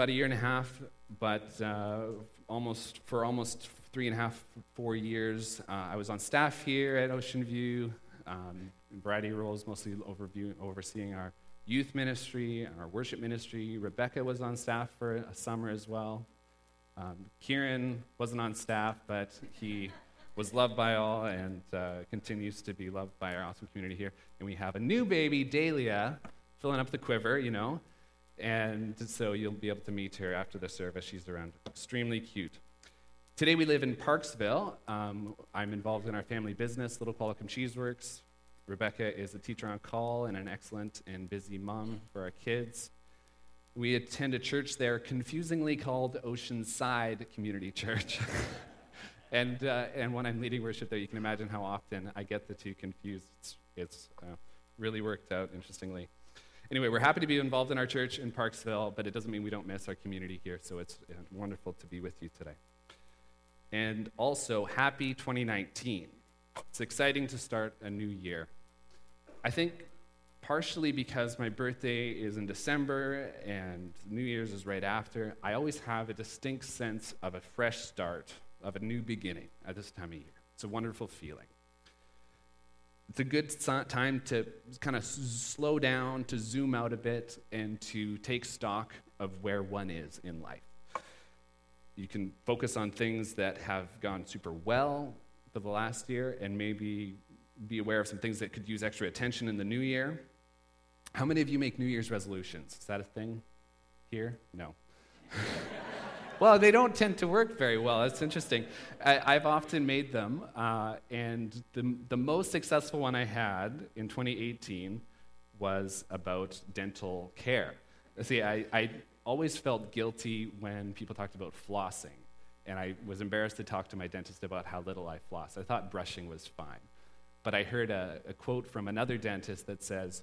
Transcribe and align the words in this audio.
about 0.00 0.08
a 0.08 0.12
year 0.12 0.24
and 0.24 0.32
a 0.32 0.36
half, 0.38 0.80
but 1.18 1.60
uh, 1.60 2.04
almost 2.48 3.00
for 3.04 3.22
almost 3.22 3.68
three 3.92 4.06
and 4.06 4.16
a 4.16 4.18
half, 4.18 4.46
four 4.72 4.96
years, 4.96 5.60
uh, 5.68 5.88
I 5.92 5.96
was 5.96 6.08
on 6.08 6.18
staff 6.18 6.64
here 6.64 6.96
at 6.96 7.10
Ocean 7.10 7.44
View, 7.44 7.92
um, 8.26 8.72
in 8.90 9.02
variety 9.02 9.30
roles, 9.30 9.66
mostly 9.66 9.94
overseeing 10.58 11.12
our 11.12 11.34
youth 11.66 11.94
ministry 11.94 12.66
our 12.78 12.88
worship 12.88 13.20
ministry. 13.20 13.76
Rebecca 13.76 14.24
was 14.24 14.40
on 14.40 14.56
staff 14.56 14.88
for 14.98 15.16
a 15.16 15.34
summer 15.34 15.68
as 15.68 15.86
well. 15.86 16.24
Um, 16.96 17.16
Kieran 17.38 18.02
wasn't 18.16 18.40
on 18.40 18.54
staff, 18.54 18.96
but 19.06 19.38
he 19.52 19.90
was 20.34 20.54
loved 20.54 20.76
by 20.76 20.94
all 20.94 21.26
and 21.26 21.60
uh, 21.74 21.96
continues 22.08 22.62
to 22.62 22.72
be 22.72 22.88
loved 22.88 23.12
by 23.18 23.34
our 23.36 23.44
awesome 23.44 23.68
community 23.70 23.96
here. 23.96 24.14
And 24.38 24.46
we 24.46 24.54
have 24.54 24.76
a 24.76 24.80
new 24.80 25.04
baby, 25.04 25.44
Dahlia, 25.44 26.18
filling 26.58 26.80
up 26.80 26.88
the 26.88 26.96
quiver, 26.96 27.38
you 27.38 27.50
know. 27.50 27.80
And 28.40 28.94
so 29.08 29.32
you'll 29.32 29.52
be 29.52 29.68
able 29.68 29.82
to 29.82 29.92
meet 29.92 30.16
her 30.16 30.32
after 30.32 30.58
the 30.58 30.68
service. 30.68 31.04
She's 31.04 31.28
around, 31.28 31.52
extremely 31.66 32.20
cute. 32.20 32.58
Today 33.36 33.54
we 33.54 33.64
live 33.64 33.82
in 33.82 33.96
Parksville. 33.96 34.76
Um, 34.88 35.34
I'm 35.54 35.72
involved 35.72 36.08
in 36.08 36.14
our 36.14 36.22
family 36.22 36.54
business, 36.54 37.00
Little 37.00 37.14
Qualicum 37.14 37.46
Cheeseworks. 37.46 38.22
Rebecca 38.66 39.18
is 39.18 39.34
a 39.34 39.38
teacher 39.38 39.66
on 39.66 39.78
call 39.78 40.26
and 40.26 40.36
an 40.36 40.48
excellent 40.48 41.02
and 41.06 41.28
busy 41.28 41.58
mom 41.58 42.00
for 42.12 42.22
our 42.22 42.30
kids. 42.30 42.90
We 43.74 43.94
attend 43.94 44.34
a 44.34 44.38
church 44.38 44.78
there, 44.78 44.98
confusingly 44.98 45.76
called 45.76 46.18
Oceanside 46.22 47.32
Community 47.34 47.70
Church. 47.72 48.20
and, 49.32 49.62
uh, 49.64 49.86
and 49.94 50.14
when 50.14 50.26
I'm 50.26 50.40
leading 50.40 50.62
worship 50.62 50.88
there, 50.88 50.98
you 50.98 51.08
can 51.08 51.18
imagine 51.18 51.48
how 51.48 51.62
often 51.62 52.10
I 52.16 52.22
get 52.22 52.48
the 52.48 52.54
two 52.54 52.74
confused. 52.74 53.26
It's, 53.38 53.56
it's 53.76 54.08
uh, 54.22 54.36
really 54.78 55.00
worked 55.00 55.30
out 55.32 55.50
interestingly. 55.54 56.08
Anyway, 56.70 56.86
we're 56.88 57.00
happy 57.00 57.18
to 57.18 57.26
be 57.26 57.40
involved 57.40 57.72
in 57.72 57.78
our 57.78 57.86
church 57.86 58.20
in 58.20 58.30
Parksville, 58.30 58.94
but 58.94 59.04
it 59.04 59.12
doesn't 59.12 59.30
mean 59.32 59.42
we 59.42 59.50
don't 59.50 59.66
miss 59.66 59.88
our 59.88 59.96
community 59.96 60.40
here, 60.44 60.60
so 60.62 60.78
it's 60.78 61.00
uh, 61.10 61.14
wonderful 61.32 61.72
to 61.72 61.86
be 61.86 62.00
with 62.00 62.14
you 62.22 62.30
today. 62.38 62.54
And 63.72 64.08
also, 64.16 64.66
happy 64.66 65.12
2019. 65.12 66.06
It's 66.68 66.80
exciting 66.80 67.26
to 67.26 67.38
start 67.38 67.74
a 67.82 67.90
new 67.90 68.06
year. 68.06 68.46
I 69.42 69.50
think 69.50 69.72
partially 70.42 70.92
because 70.92 71.40
my 71.40 71.48
birthday 71.48 72.10
is 72.10 72.36
in 72.36 72.46
December 72.46 73.32
and 73.44 73.92
New 74.08 74.22
Year's 74.22 74.52
is 74.52 74.64
right 74.64 74.84
after, 74.84 75.36
I 75.42 75.54
always 75.54 75.80
have 75.80 76.08
a 76.08 76.14
distinct 76.14 76.66
sense 76.66 77.14
of 77.20 77.34
a 77.34 77.40
fresh 77.40 77.78
start, 77.78 78.32
of 78.62 78.76
a 78.76 78.80
new 78.80 79.02
beginning 79.02 79.48
at 79.66 79.74
this 79.74 79.90
time 79.90 80.12
of 80.12 80.14
year. 80.14 80.34
It's 80.54 80.62
a 80.62 80.68
wonderful 80.68 81.08
feeling 81.08 81.46
it's 83.10 83.18
a 83.18 83.24
good 83.24 83.50
time 83.88 84.22
to 84.26 84.46
kind 84.80 84.94
of 84.94 85.04
slow 85.04 85.80
down, 85.80 86.22
to 86.24 86.38
zoom 86.38 86.76
out 86.76 86.92
a 86.92 86.96
bit, 86.96 87.42
and 87.50 87.80
to 87.80 88.16
take 88.18 88.44
stock 88.44 88.94
of 89.18 89.42
where 89.42 89.64
one 89.64 89.90
is 89.90 90.20
in 90.22 90.40
life. 90.40 90.62
You 91.96 92.06
can 92.06 92.32
focus 92.46 92.76
on 92.76 92.92
things 92.92 93.34
that 93.34 93.58
have 93.58 94.00
gone 94.00 94.24
super 94.26 94.52
well 94.52 95.12
for 95.52 95.58
the 95.58 95.68
last 95.68 96.08
year 96.08 96.38
and 96.40 96.56
maybe 96.56 97.16
be 97.66 97.78
aware 97.78 97.98
of 97.98 98.06
some 98.06 98.20
things 98.20 98.38
that 98.38 98.52
could 98.52 98.68
use 98.68 98.84
extra 98.84 99.08
attention 99.08 99.48
in 99.48 99.56
the 99.56 99.64
new 99.64 99.80
year. 99.80 100.22
How 101.12 101.24
many 101.24 101.40
of 101.40 101.48
you 101.48 101.58
make 101.58 101.80
New 101.80 101.86
Year's 101.86 102.12
resolutions? 102.12 102.76
Is 102.78 102.86
that 102.86 103.00
a 103.00 103.04
thing 103.04 103.42
here? 104.08 104.38
No. 104.54 104.76
well, 106.40 106.58
they 106.58 106.70
don't 106.70 106.94
tend 106.94 107.18
to 107.18 107.28
work 107.28 107.58
very 107.58 107.76
well. 107.76 108.02
It's 108.04 108.22
interesting. 108.22 108.64
I, 109.04 109.34
have 109.34 109.46
often 109.46 109.84
made 109.84 110.10
them, 110.10 110.42
uh, 110.56 110.96
and 111.10 111.62
the, 111.74 111.94
the 112.08 112.16
most 112.16 112.50
successful 112.50 113.00
one 113.00 113.14
I 113.14 113.24
had 113.24 113.86
in 113.94 114.08
2018 114.08 115.02
was 115.58 116.04
about 116.10 116.58
dental 116.72 117.32
care. 117.36 117.74
See, 118.22 118.42
I, 118.42 118.64
I 118.72 118.90
always 119.24 119.58
felt 119.58 119.92
guilty 119.92 120.50
when 120.60 120.94
people 120.94 121.14
talked 121.14 121.34
about 121.34 121.52
flossing, 121.68 122.18
and 122.64 122.78
I 122.78 122.94
was 123.06 123.20
embarrassed 123.20 123.58
to 123.58 123.64
talk 123.64 123.88
to 123.88 123.96
my 123.96 124.06
dentist 124.06 124.42
about 124.42 124.64
how 124.64 124.80
little 124.80 125.06
I 125.06 125.18
floss. 125.18 125.58
I 125.58 125.62
thought 125.62 125.90
brushing 125.90 126.26
was 126.26 126.46
fine. 126.46 126.80
But 127.42 127.54
I 127.54 127.62
heard 127.62 127.90
a, 127.90 128.20
a 128.28 128.32
quote 128.32 128.66
from 128.66 128.88
another 128.88 129.18
dentist 129.18 129.66
that 129.66 129.82
says, 129.82 130.22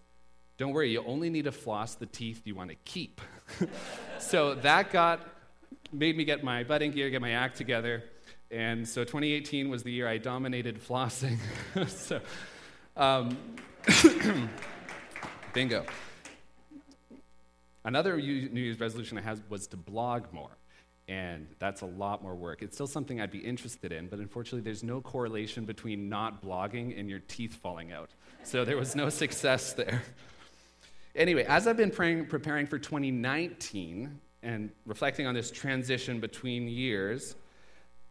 Don't 0.57 0.71
worry, 0.71 0.91
you 0.91 1.03
only 1.05 1.29
need 1.29 1.45
to 1.45 1.51
floss 1.51 1.95
the 1.95 2.05
teeth 2.05 2.41
you 2.45 2.55
want 2.55 2.69
to 2.69 2.75
keep. 2.85 3.21
so 4.19 4.55
that 4.55 4.91
got 4.91 5.36
made 5.91 6.17
me 6.17 6.23
get 6.23 6.43
my 6.43 6.63
budding 6.63 6.91
gear, 6.91 7.09
get 7.09 7.21
my 7.21 7.31
act 7.31 7.57
together. 7.57 8.03
And 8.51 8.87
so 8.87 9.03
2018 9.03 9.69
was 9.69 9.83
the 9.83 9.91
year 9.91 10.07
I 10.07 10.17
dominated 10.17 10.79
flossing. 10.79 11.37
so, 11.87 12.21
um, 12.95 13.37
bingo. 15.53 15.85
Another 17.83 18.17
New 18.17 18.61
Year's 18.61 18.79
resolution 18.79 19.17
I 19.17 19.21
had 19.21 19.41
was 19.49 19.67
to 19.67 19.77
blog 19.77 20.31
more. 20.31 20.57
And 21.09 21.47
that's 21.59 21.81
a 21.81 21.85
lot 21.85 22.21
more 22.21 22.35
work. 22.35 22.61
It's 22.61 22.75
still 22.75 22.87
something 22.87 23.21
I'd 23.21 23.31
be 23.31 23.39
interested 23.39 23.93
in, 23.93 24.07
but 24.07 24.19
unfortunately, 24.19 24.61
there's 24.61 24.83
no 24.83 24.99
correlation 24.99 25.63
between 25.63 26.09
not 26.09 26.43
blogging 26.43 26.99
and 26.99 27.09
your 27.09 27.19
teeth 27.19 27.55
falling 27.55 27.93
out. 27.93 28.09
So 28.43 28.65
there 28.65 28.75
was 28.75 28.93
no 28.93 29.07
success 29.07 29.71
there. 29.71 30.03
Anyway, 31.15 31.45
as 31.45 31.65
I've 31.65 31.77
been 31.77 31.91
praying, 31.91 32.25
preparing 32.25 32.67
for 32.67 32.77
2019, 32.77 34.19
and 34.43 34.71
reflecting 34.85 35.25
on 35.27 35.33
this 35.33 35.51
transition 35.51 36.19
between 36.19 36.67
years, 36.67 37.35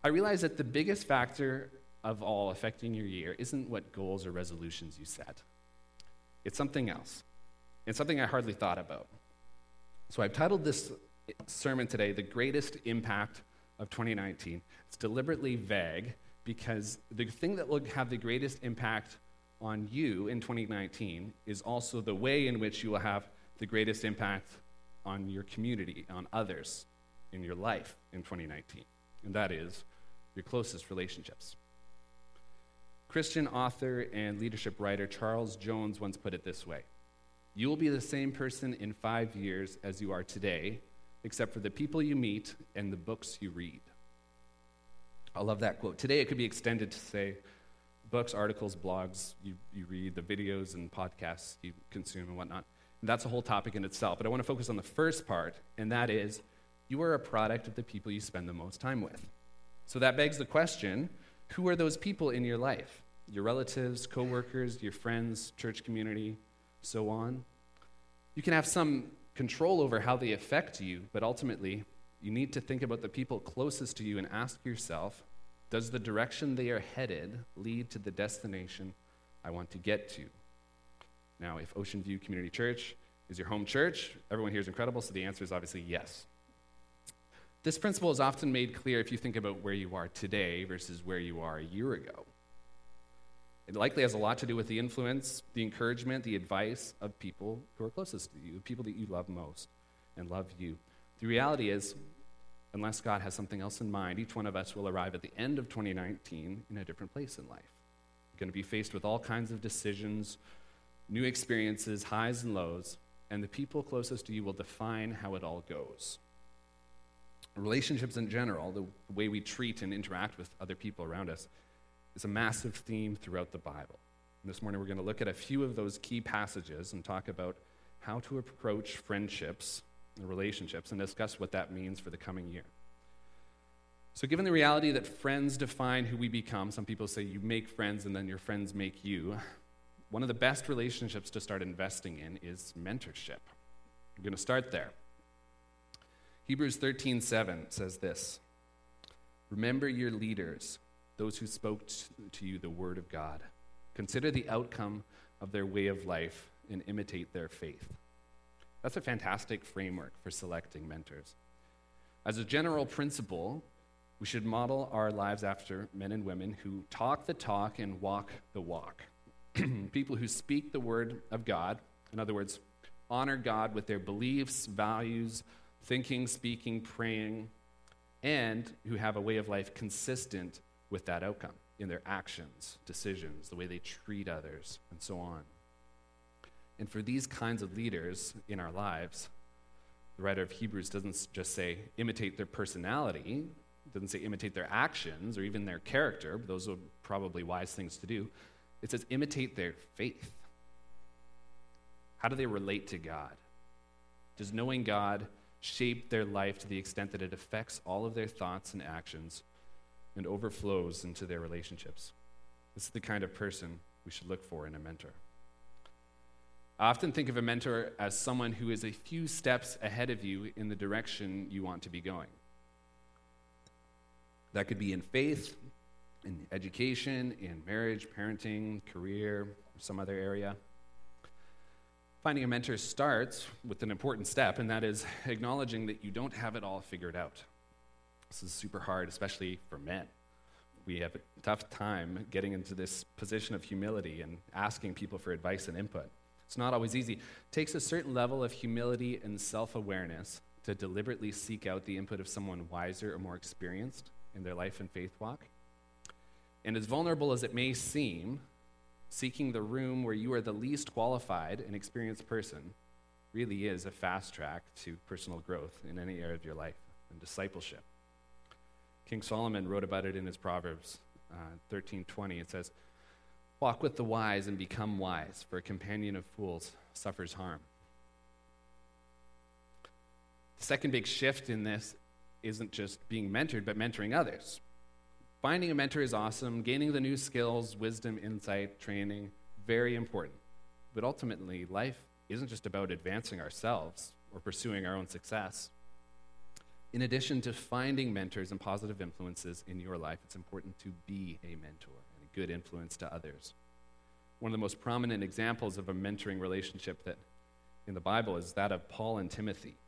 I 0.05 0.09
realized 0.09 0.43
that 0.43 0.57
the 0.57 0.65
biggest 0.65 1.07
factor 1.07 1.71
of 2.05 2.23
all 2.23 2.51
affecting 2.51 2.95
your 2.95 3.07
year 3.07 3.35
isn't 3.39 3.69
what 3.69 3.93
goals 3.93 4.27
or 4.27 4.33
resolutions 4.33 4.99
you 4.99 5.05
set. 5.05 5.43
It's 6.45 6.57
something 6.57 6.89
else. 6.89 7.25
It's 7.87 7.99
something 7.99 8.21
I 8.21 8.27
hardly 8.27 8.53
thought 8.53 8.79
about. 8.79 9.09
So 10.11 10.23
I've 10.23 10.33
titled 10.33 10.65
this 10.65 10.93
sermon 11.47 11.87
today, 11.87 12.13
The 12.13 12.23
Greatest 12.23 12.77
Impact 12.85 13.43
of 13.79 13.91
2019. 13.91 14.63
It's 14.87 14.97
deliberately 14.97 15.57
vague 15.57 16.15
because 16.45 16.99
the 17.11 17.25
thing 17.25 17.57
that 17.57 17.67
will 17.67 17.85
have 17.95 18.09
the 18.09 18.17
greatest 18.17 18.63
impact 18.63 19.19
on 19.61 19.89
you 19.91 20.29
in 20.29 20.41
2019 20.41 21.33
is 21.47 21.61
also 21.63 22.01
the 22.01 22.15
way 22.15 22.47
in 22.47 22.61
which 22.61 22.85
you 22.85 22.91
will 22.91 23.01
have 23.01 23.29
the 23.59 23.67
greatest 23.67 24.05
impact 24.05 24.53
on 25.07 25.29
your 25.29 25.45
community, 25.45 26.05
on 26.11 26.29
others 26.33 26.85
in 27.33 27.43
your 27.43 27.55
life 27.55 27.97
in 28.13 28.23
2019, 28.23 28.85
and 29.25 29.35
that 29.35 29.53
is 29.53 29.85
your 30.35 30.43
closest 30.43 30.91
relationships. 30.91 31.57
Christian 33.09 33.47
author 33.47 34.07
and 34.13 34.39
leadership 34.39 34.79
writer 34.79 35.07
Charles 35.07 35.57
Jones 35.57 36.01
once 36.01 36.17
put 36.17 36.35
it 36.35 36.45
this 36.45 36.67
way 36.67 36.83
You 37.55 37.69
will 37.69 37.77
be 37.77 37.89
the 37.89 38.01
same 38.01 38.33
person 38.33 38.75
in 38.75 38.93
five 38.93 39.35
years 39.35 39.79
as 39.83 40.01
you 40.01 40.13
are 40.13 40.23
today, 40.23 40.81
except 41.25 41.53
for 41.53 41.61
the 41.61 41.71
people 41.71 42.03
you 42.03 42.17
meet 42.17 42.55
and 42.75 42.93
the 42.93 42.97
books 42.97 43.39
you 43.41 43.51
read. 43.51 43.81
I 45.35 45.43
love 45.43 45.61
that 45.61 45.81
quote. 45.81 45.99
Today 45.99 46.21
it 46.21 46.29
could 46.29 46.39
be 46.39 46.45
extended 46.45 46.91
to 46.91 46.99
say 46.99 47.37
books, 48.11 48.35
articles, 48.35 48.75
blogs 48.75 49.35
you, 49.43 49.55
you 49.75 49.87
read, 49.87 50.15
the 50.15 50.23
videos 50.23 50.75
and 50.75 50.91
podcasts 50.91 51.57
you 51.63 51.73
consume 51.91 52.29
and 52.29 52.37
whatnot. 52.37 52.65
That's 53.03 53.25
a 53.25 53.29
whole 53.29 53.43
topic 53.43 53.75
in 53.75 53.85
itself. 53.85 54.19
But 54.19 54.27
I 54.27 54.31
want 54.31 54.41
to 54.41 54.47
focus 54.47 54.69
on 54.69 54.77
the 54.77 54.83
first 54.83 55.27
part, 55.27 55.57
and 55.79 55.93
that 55.93 56.11
is 56.11 56.41
you 56.89 57.03
are 57.03 57.15
a 57.15 57.19
product 57.19 57.67
of 57.67 57.75
the 57.75 57.83
people 57.83 58.13
you 58.13 58.21
spend 58.21 58.49
the 58.49 58.53
most 58.53 58.81
time 58.81 59.01
with. 59.01 59.21
So 59.87 59.99
that 59.99 60.17
begs 60.17 60.39
the 60.39 60.45
question 60.45 61.09
who 61.51 61.69
are 61.69 61.77
those 61.77 61.97
people 61.97 62.31
in 62.31 62.45
your 62.45 62.59
life? 62.59 63.03
Your 63.29 63.45
relatives, 63.45 64.07
coworkers, 64.07 64.83
your 64.83 64.93
friends, 64.93 65.53
church 65.57 65.85
community, 65.85 66.37
so 66.83 67.09
on. 67.09 67.45
You 68.35 68.43
can 68.43 68.53
have 68.53 68.67
some 68.67 69.05
control 69.35 69.81
over 69.81 70.01
how 70.01 70.17
they 70.17 70.33
affect 70.33 70.81
you, 70.81 71.03
but 71.13 71.23
ultimately, 71.23 71.85
you 72.21 72.33
need 72.33 72.53
to 72.55 72.61
think 72.61 72.83
about 72.83 73.03
the 73.03 73.09
people 73.09 73.39
closest 73.39 73.97
to 73.99 74.05
you 74.05 74.19
and 74.19 74.29
ask 74.33 74.65
yourself 74.65 75.23
does 75.69 75.91
the 75.91 75.99
direction 75.99 76.55
they 76.55 76.71
are 76.71 76.79
headed 76.95 77.41
lead 77.57 77.91
to 77.91 77.99
the 77.99 78.13
destination 78.13 78.95
I 79.45 79.51
want 79.51 79.71
to 79.73 79.79
get 79.79 80.09
to? 80.11 80.27
Now, 81.39 81.59
if 81.59 81.77
Ocean 81.77 82.03
View 82.03 82.19
Community 82.19 82.51
Church 82.51 82.97
is 83.29 83.39
your 83.39 83.49
home 83.49 83.67
church, 83.67 84.17
everyone 84.31 84.53
here 84.53 84.61
is 84.61 84.69
incredible, 84.69 85.01
so 85.03 85.13
the 85.13 85.25
answer 85.25 85.45
is 85.45 85.53
obviously 85.53 85.81
yes. 85.81 86.27
This 87.63 87.79
principle 87.79 88.11
is 88.11 88.21
often 88.21 88.53
made 88.53 88.75
clear 88.75 89.01
if 89.01 89.11
you 89.11 89.19
think 89.19 89.37
about 89.37 89.63
where 89.63 89.75
you 89.75 89.97
are 89.97 90.09
today 90.09 90.65
versus 90.65 91.03
where 91.05 91.19
you 91.19 91.41
are 91.41 91.59
a 91.59 91.65
year 91.65 91.95
ago. 91.95 92.25
It 93.67 93.75
likely 93.75 94.03
has 94.03 94.15
a 94.15 94.19
lot 94.19 94.39
to 94.39 94.47
do 94.47 94.55
with 94.55 94.69
the 94.69 94.79
influence, 94.79 95.43
the 95.55 95.63
encouragement, 95.63 96.23
the 96.23 96.37
advice 96.37 96.95
of 97.01 97.19
people 97.19 97.65
who 97.77 97.85
are 97.85 97.91
closest 97.91 98.33
to 98.33 98.39
you, 98.39 98.55
the 98.55 98.61
people 98.61 98.85
that 98.85 98.95
you 98.95 99.07
love 99.07 99.29
most 99.29 99.69
and 100.17 100.31
love 100.31 100.47
you. 100.57 100.79
The 101.19 101.27
reality 101.27 101.71
is, 101.71 101.97
unless 102.73 103.01
God 103.01 103.23
has 103.23 103.35
something 103.35 103.61
else 103.61 103.81
in 103.81 103.91
mind, 103.91 104.21
each 104.21 104.37
one 104.37 104.47
of 104.47 104.55
us 104.55 104.77
will 104.77 104.87
arrive 104.87 105.17
at 105.17 105.23
the 105.23 105.33
end 105.37 105.59
of 105.59 105.69
2019 105.69 106.65
in 106.71 106.77
a 106.77 106.85
different 106.85 107.13
place 107.13 107.39
in 107.39 107.49
life. 107.49 107.59
You're 108.33 108.39
going 108.39 108.49
to 108.49 108.53
be 108.53 108.63
faced 108.63 108.95
with 108.95 109.05
all 109.05 109.19
kinds 109.19 109.51
of 109.51 109.61
decisions, 109.61 110.39
new 111.09 111.25
experiences, 111.25 112.05
highs 112.05 112.43
and 112.43 112.55
lows, 112.55 112.97
and 113.31 113.43
the 113.43 113.49
people 113.49 113.83
closest 113.83 114.27
to 114.27 114.33
you 114.33 114.45
will 114.45 114.53
define 114.53 115.13
how 115.13 115.35
it 115.35 115.43
all 115.43 115.65
goes. 115.69 116.19
Relationships 117.57 118.17
in 118.17 118.29
general, 118.29 118.71
the 118.73 118.85
way 119.15 119.29
we 119.29 119.41
treat 119.41 119.83
and 119.83 119.93
interact 119.93 120.37
with 120.37 120.51
other 120.61 120.75
people 120.75 121.05
around 121.05 121.31
us, 121.31 121.49
is 122.15 122.25
a 122.25 122.29
massive 122.29 122.75
theme 122.75 123.17
throughout 123.17 123.53
the 123.53 123.59
Bible. 123.59 123.99
And 124.43 124.51
this 124.53 124.63
morning 124.63 124.81
we're 124.81 124.87
going 124.87 124.99
to 124.99 125.03
look 125.03 125.21
at 125.21 125.29
a 125.29 125.35
few 125.35 125.65
of 125.65 125.75
those 125.75 125.99
key 125.99 126.21
passages 126.21 126.93
and 126.93 127.05
talk 127.05 127.29
about 127.29 127.57
how 128.01 128.21
to 128.21 128.39
approach 128.39 128.97
friendships 128.97 129.83
and 130.17 130.29
relationships 130.29 130.93
and 130.93 131.01
discuss 131.01 131.41
what 131.41 131.53
that 131.53 131.73
means 131.73 131.99
for 131.99 132.11
the 132.11 132.17
coming 132.17 132.51
year. 132.51 132.65
So, 134.15 134.27
given 134.27 134.45
the 134.45 134.53
reality 134.53 134.93
that 134.93 135.07
friends 135.07 135.59
define 135.59 136.07
who 136.07 136.17
we 136.17 136.29
become, 136.29 136.71
some 136.71 136.87
people 136.87 137.07
say 137.07 137.23
you 137.23 137.41
make 137.41 137.69
friends 137.69 138.07
and 138.07 138.17
then 138.17 138.27
your 138.27 138.39
friends 138.39 138.73
make 138.73 139.05
you. 139.05 139.39
One 140.11 140.23
of 140.23 140.29
the 140.29 140.35
best 140.35 140.69
relationships 140.69 141.31
to 141.31 141.41
start 141.41 141.63
investing 141.63 142.19
in 142.19 142.39
is 142.43 142.73
mentorship. 142.79 143.41
I'm 144.17 144.23
going 144.23 144.33
to 144.33 144.39
start 144.39 144.71
there. 144.71 144.93
Hebrews 146.45 146.79
13:7 146.79 147.73
says 147.73 147.99
this. 147.99 148.39
Remember 149.51 149.89
your 149.89 150.11
leaders, 150.11 150.79
those 151.17 151.39
who 151.39 151.47
spoke 151.47 151.89
to 152.33 152.47
you 152.47 152.59
the 152.59 152.71
word 152.71 152.99
of 152.99 153.09
God. 153.09 153.43
Consider 153.95 154.31
the 154.31 154.49
outcome 154.49 155.05
of 155.41 155.53
their 155.53 155.67
way 155.67 155.89
of 155.89 156.07
life 156.07 156.51
and 156.71 156.83
imitate 156.87 157.33
their 157.33 157.49
faith. 157.49 157.93
That's 158.83 158.97
a 158.97 159.01
fantastic 159.01 159.65
framework 159.65 160.13
for 160.23 160.31
selecting 160.31 160.87
mentors. 160.87 161.35
As 162.25 162.39
a 162.39 162.45
general 162.45 162.87
principle, 162.87 163.65
we 164.21 164.27
should 164.27 164.45
model 164.45 164.89
our 164.93 165.11
lives 165.11 165.45
after 165.45 165.89
men 165.93 166.13
and 166.13 166.25
women 166.25 166.57
who 166.63 166.85
talk 166.91 167.27
the 167.27 167.35
talk 167.35 167.79
and 167.79 168.01
walk 168.01 168.33
the 168.53 168.61
walk. 168.61 169.03
People 169.93 170.17
who 170.17 170.29
speak 170.29 170.73
the 170.73 170.81
word 170.81 171.23
of 171.31 171.45
God, 171.45 171.79
in 172.13 172.19
other 172.19 172.35
words, 172.35 172.61
honor 173.09 173.37
God 173.37 173.75
with 173.75 173.87
their 173.87 173.99
beliefs, 173.99 174.67
values, 174.67 175.43
thinking, 175.85 176.27
speaking, 176.27 176.81
praying, 176.81 177.49
and 178.23 178.71
who 178.87 178.97
have 178.97 179.17
a 179.17 179.21
way 179.21 179.37
of 179.37 179.49
life 179.49 179.75
consistent 179.75 180.61
with 180.91 181.07
that 181.07 181.23
outcome 181.23 181.53
in 181.79 181.89
their 181.89 182.03
actions, 182.07 182.79
decisions, 182.87 183.49
the 183.49 183.57
way 183.57 183.67
they 183.67 183.79
treat 183.79 184.29
others, 184.29 184.79
and 184.91 185.01
so 185.01 185.19
on. 185.19 185.43
And 186.79 186.91
for 186.91 187.03
these 187.03 187.27
kinds 187.27 187.63
of 187.63 187.77
leaders 187.77 188.35
in 188.49 188.61
our 188.61 188.71
lives, 188.71 189.29
the 190.17 190.23
writer 190.23 190.43
of 190.43 190.51
Hebrews 190.51 190.89
doesn't 190.89 191.29
just 191.33 191.55
say 191.55 191.79
imitate 191.97 192.37
their 192.37 192.47
personality, 192.47 193.45
doesn't 193.93 194.09
say 194.09 194.19
imitate 194.19 194.55
their 194.55 194.69
actions 194.71 195.39
or 195.39 195.43
even 195.43 195.65
their 195.65 195.79
character, 195.79 196.41
those 196.47 196.69
are 196.69 196.77
probably 197.03 197.43
wise 197.43 197.73
things 197.73 197.99
to 197.99 198.07
do. 198.07 198.29
It 198.83 198.91
says 198.91 199.07
imitate 199.11 199.57
their 199.57 199.75
faith. 199.95 200.33
How 202.19 202.29
do 202.29 202.37
they 202.37 202.47
relate 202.47 202.89
to 202.89 202.99
God? 202.99 203.33
Does 204.37 204.53
knowing 204.53 204.85
God 204.85 205.27
shape 205.61 206.11
their 206.11 206.25
life 206.25 206.59
to 206.59 206.69
the 206.69 206.79
extent 206.79 207.13
that 207.13 207.23
it 207.23 207.33
affects 207.33 207.81
all 207.85 208.07
of 208.07 208.15
their 208.15 208.29
thoughts 208.29 208.73
and 208.73 208.83
actions 208.83 209.43
and 210.15 210.27
overflows 210.27 211.05
into 211.05 211.27
their 211.27 211.41
relationships? 211.41 212.13
This 212.75 212.85
is 212.85 212.91
the 212.91 213.01
kind 213.01 213.25
of 213.25 213.35
person 213.35 213.81
we 214.05 214.11
should 214.11 214.29
look 214.29 214.45
for 214.45 214.67
in 214.67 214.75
a 214.75 214.79
mentor. 214.79 215.13
I 216.79 216.89
often 216.89 217.11
think 217.11 217.31
of 217.31 217.39
a 217.39 217.43
mentor 217.43 217.93
as 217.99 218.19
someone 218.19 218.53
who 218.53 218.71
is 218.71 218.85
a 218.85 218.93
few 218.93 219.27
steps 219.27 219.79
ahead 219.83 220.11
of 220.11 220.25
you 220.25 220.53
in 220.57 220.69
the 220.69 220.77
direction 220.77 221.47
you 221.51 221.63
want 221.63 221.83
to 221.83 221.89
be 221.89 222.03
going. 222.03 222.29
That 224.53 224.69
could 224.69 224.79
be 224.79 224.93
in 224.93 225.01
faith, 225.01 225.57
in 226.27 226.47
education, 226.53 227.35
in 227.41 227.63
marriage, 227.67 228.09
parenting, 228.17 228.83
career, 228.93 229.57
some 229.79 230.01
other 230.01 230.15
area. 230.15 230.57
Finding 232.23 232.43
a 232.43 232.49
mentor 232.49 232.77
starts 232.77 233.47
with 233.65 233.83
an 233.83 233.91
important 233.91 234.27
step, 234.27 234.59
and 234.59 234.69
that 234.69 234.83
is 234.83 235.07
acknowledging 235.27 235.87
that 235.87 236.05
you 236.05 236.11
don't 236.11 236.35
have 236.35 236.57
it 236.57 236.65
all 236.65 236.81
figured 236.81 237.15
out. 237.15 237.45
This 238.29 238.43
is 238.43 238.53
super 238.53 238.81
hard, 238.81 239.09
especially 239.09 239.61
for 239.71 239.79
men. 239.79 240.07
We 240.85 240.99
have 240.99 241.15
a 241.15 241.21
tough 241.43 241.71
time 241.71 242.27
getting 242.31 242.53
into 242.53 242.75
this 242.75 243.05
position 243.05 243.55
of 243.55 243.63
humility 243.63 244.23
and 244.23 244.39
asking 244.55 244.95
people 244.95 245.19
for 245.19 245.33
advice 245.33 245.69
and 245.69 245.79
input. 245.79 246.11
It's 246.47 246.59
not 246.59 246.75
always 246.75 246.95
easy. 246.95 247.15
It 247.15 247.21
takes 247.53 247.75
a 247.75 247.81
certain 247.81 248.15
level 248.15 248.43
of 248.43 248.53
humility 248.53 249.21
and 249.23 249.41
self 249.41 249.75
awareness 249.75 250.41
to 250.65 250.75
deliberately 250.75 251.31
seek 251.31 251.67
out 251.67 251.85
the 251.85 251.97
input 251.97 252.19
of 252.19 252.29
someone 252.29 252.69
wiser 252.69 253.15
or 253.15 253.19
more 253.19 253.37
experienced 253.37 254.11
in 254.35 254.43
their 254.43 254.55
life 254.55 254.81
and 254.81 254.91
faith 254.91 255.15
walk. 255.21 255.47
And 256.67 256.77
as 256.77 256.85
vulnerable 256.85 257.31
as 257.33 257.45
it 257.45 257.55
may 257.55 257.73
seem, 257.73 258.41
seeking 259.09 259.53
the 259.53 259.63
room 259.63 260.03
where 260.03 260.13
you 260.13 260.33
are 260.33 260.41
the 260.41 260.53
least 260.53 260.93
qualified 260.93 261.61
and 261.61 261.77
experienced 261.77 262.27
person 262.27 262.75
really 263.33 263.69
is 263.69 263.87
a 263.87 263.91
fast 263.91 264.35
track 264.35 264.65
to 264.83 264.97
personal 265.07 265.39
growth 265.39 265.79
in 265.89 265.99
any 265.99 266.19
area 266.19 266.35
of 266.35 266.45
your 266.45 266.55
life 266.55 266.75
and 267.11 267.21
discipleship. 267.21 267.83
King 269.09 269.23
Solomon 269.23 269.69
wrote 269.69 269.85
about 269.85 270.05
it 270.05 270.17
in 270.17 270.27
his 270.27 270.37
Proverbs 270.37 270.99
uh, 271.33 271.37
13:20. 271.73 272.41
It 272.41 272.51
says, 272.51 272.73
Walk 273.61 273.83
with 273.83 273.97
the 273.97 274.05
wise 274.05 274.49
and 274.49 274.59
become 274.59 274.99
wise, 274.99 275.45
for 275.49 275.59
a 275.59 275.63
companion 275.63 276.17
of 276.17 276.27
fools 276.37 276.73
suffers 276.95 277.35
harm. 277.35 277.61
The 280.59 280.65
second 280.65 280.91
big 280.91 281.07
shift 281.07 281.49
in 281.49 281.63
this 281.63 281.95
isn't 282.43 282.73
just 282.73 283.09
being 283.09 283.31
mentored, 283.31 283.65
but 283.65 283.79
mentoring 283.79 284.15
others. 284.15 284.61
Finding 285.47 285.71
a 285.71 285.77
mentor 285.77 286.03
is 286.03 286.13
awesome, 286.13 286.63
gaining 286.63 286.93
the 286.93 287.01
new 287.01 287.17
skills, 287.17 287.77
wisdom, 287.77 288.19
insight, 288.21 288.81
training, 288.81 289.31
very 289.65 289.95
important. 289.95 290.35
But 290.93 291.05
ultimately, 291.05 291.67
life 291.67 292.01
isn't 292.29 292.49
just 292.49 292.67
about 292.67 292.91
advancing 292.91 293.41
ourselves 293.41 294.13
or 294.33 294.41
pursuing 294.41 294.87
our 294.87 294.97
own 294.97 295.07
success. 295.07 295.71
In 296.93 297.03
addition 297.03 297.41
to 297.43 297.53
finding 297.53 298.13
mentors 298.13 298.51
and 298.51 298.59
positive 298.59 299.01
influences 299.01 299.63
in 299.69 299.79
your 299.79 299.97
life, 299.97 300.19
it's 300.25 300.35
important 300.35 300.81
to 300.81 300.89
be 301.07 301.39
a 301.45 301.55
mentor 301.55 302.03
and 302.17 302.29
a 302.29 302.35
good 302.35 302.51
influence 302.51 302.97
to 302.97 303.15
others. 303.15 303.55
One 304.41 304.51
of 304.51 304.53
the 304.53 304.59
most 304.59 304.81
prominent 304.81 305.23
examples 305.23 305.79
of 305.79 305.89
a 305.89 305.95
mentoring 305.95 306.41
relationship 306.41 307.05
that 307.05 307.19
in 307.87 307.95
the 307.95 308.01
Bible 308.01 308.37
is 308.37 308.53
that 308.55 308.73
of 308.73 308.89
Paul 308.89 309.19
and 309.19 309.31
Timothy. 309.31 309.79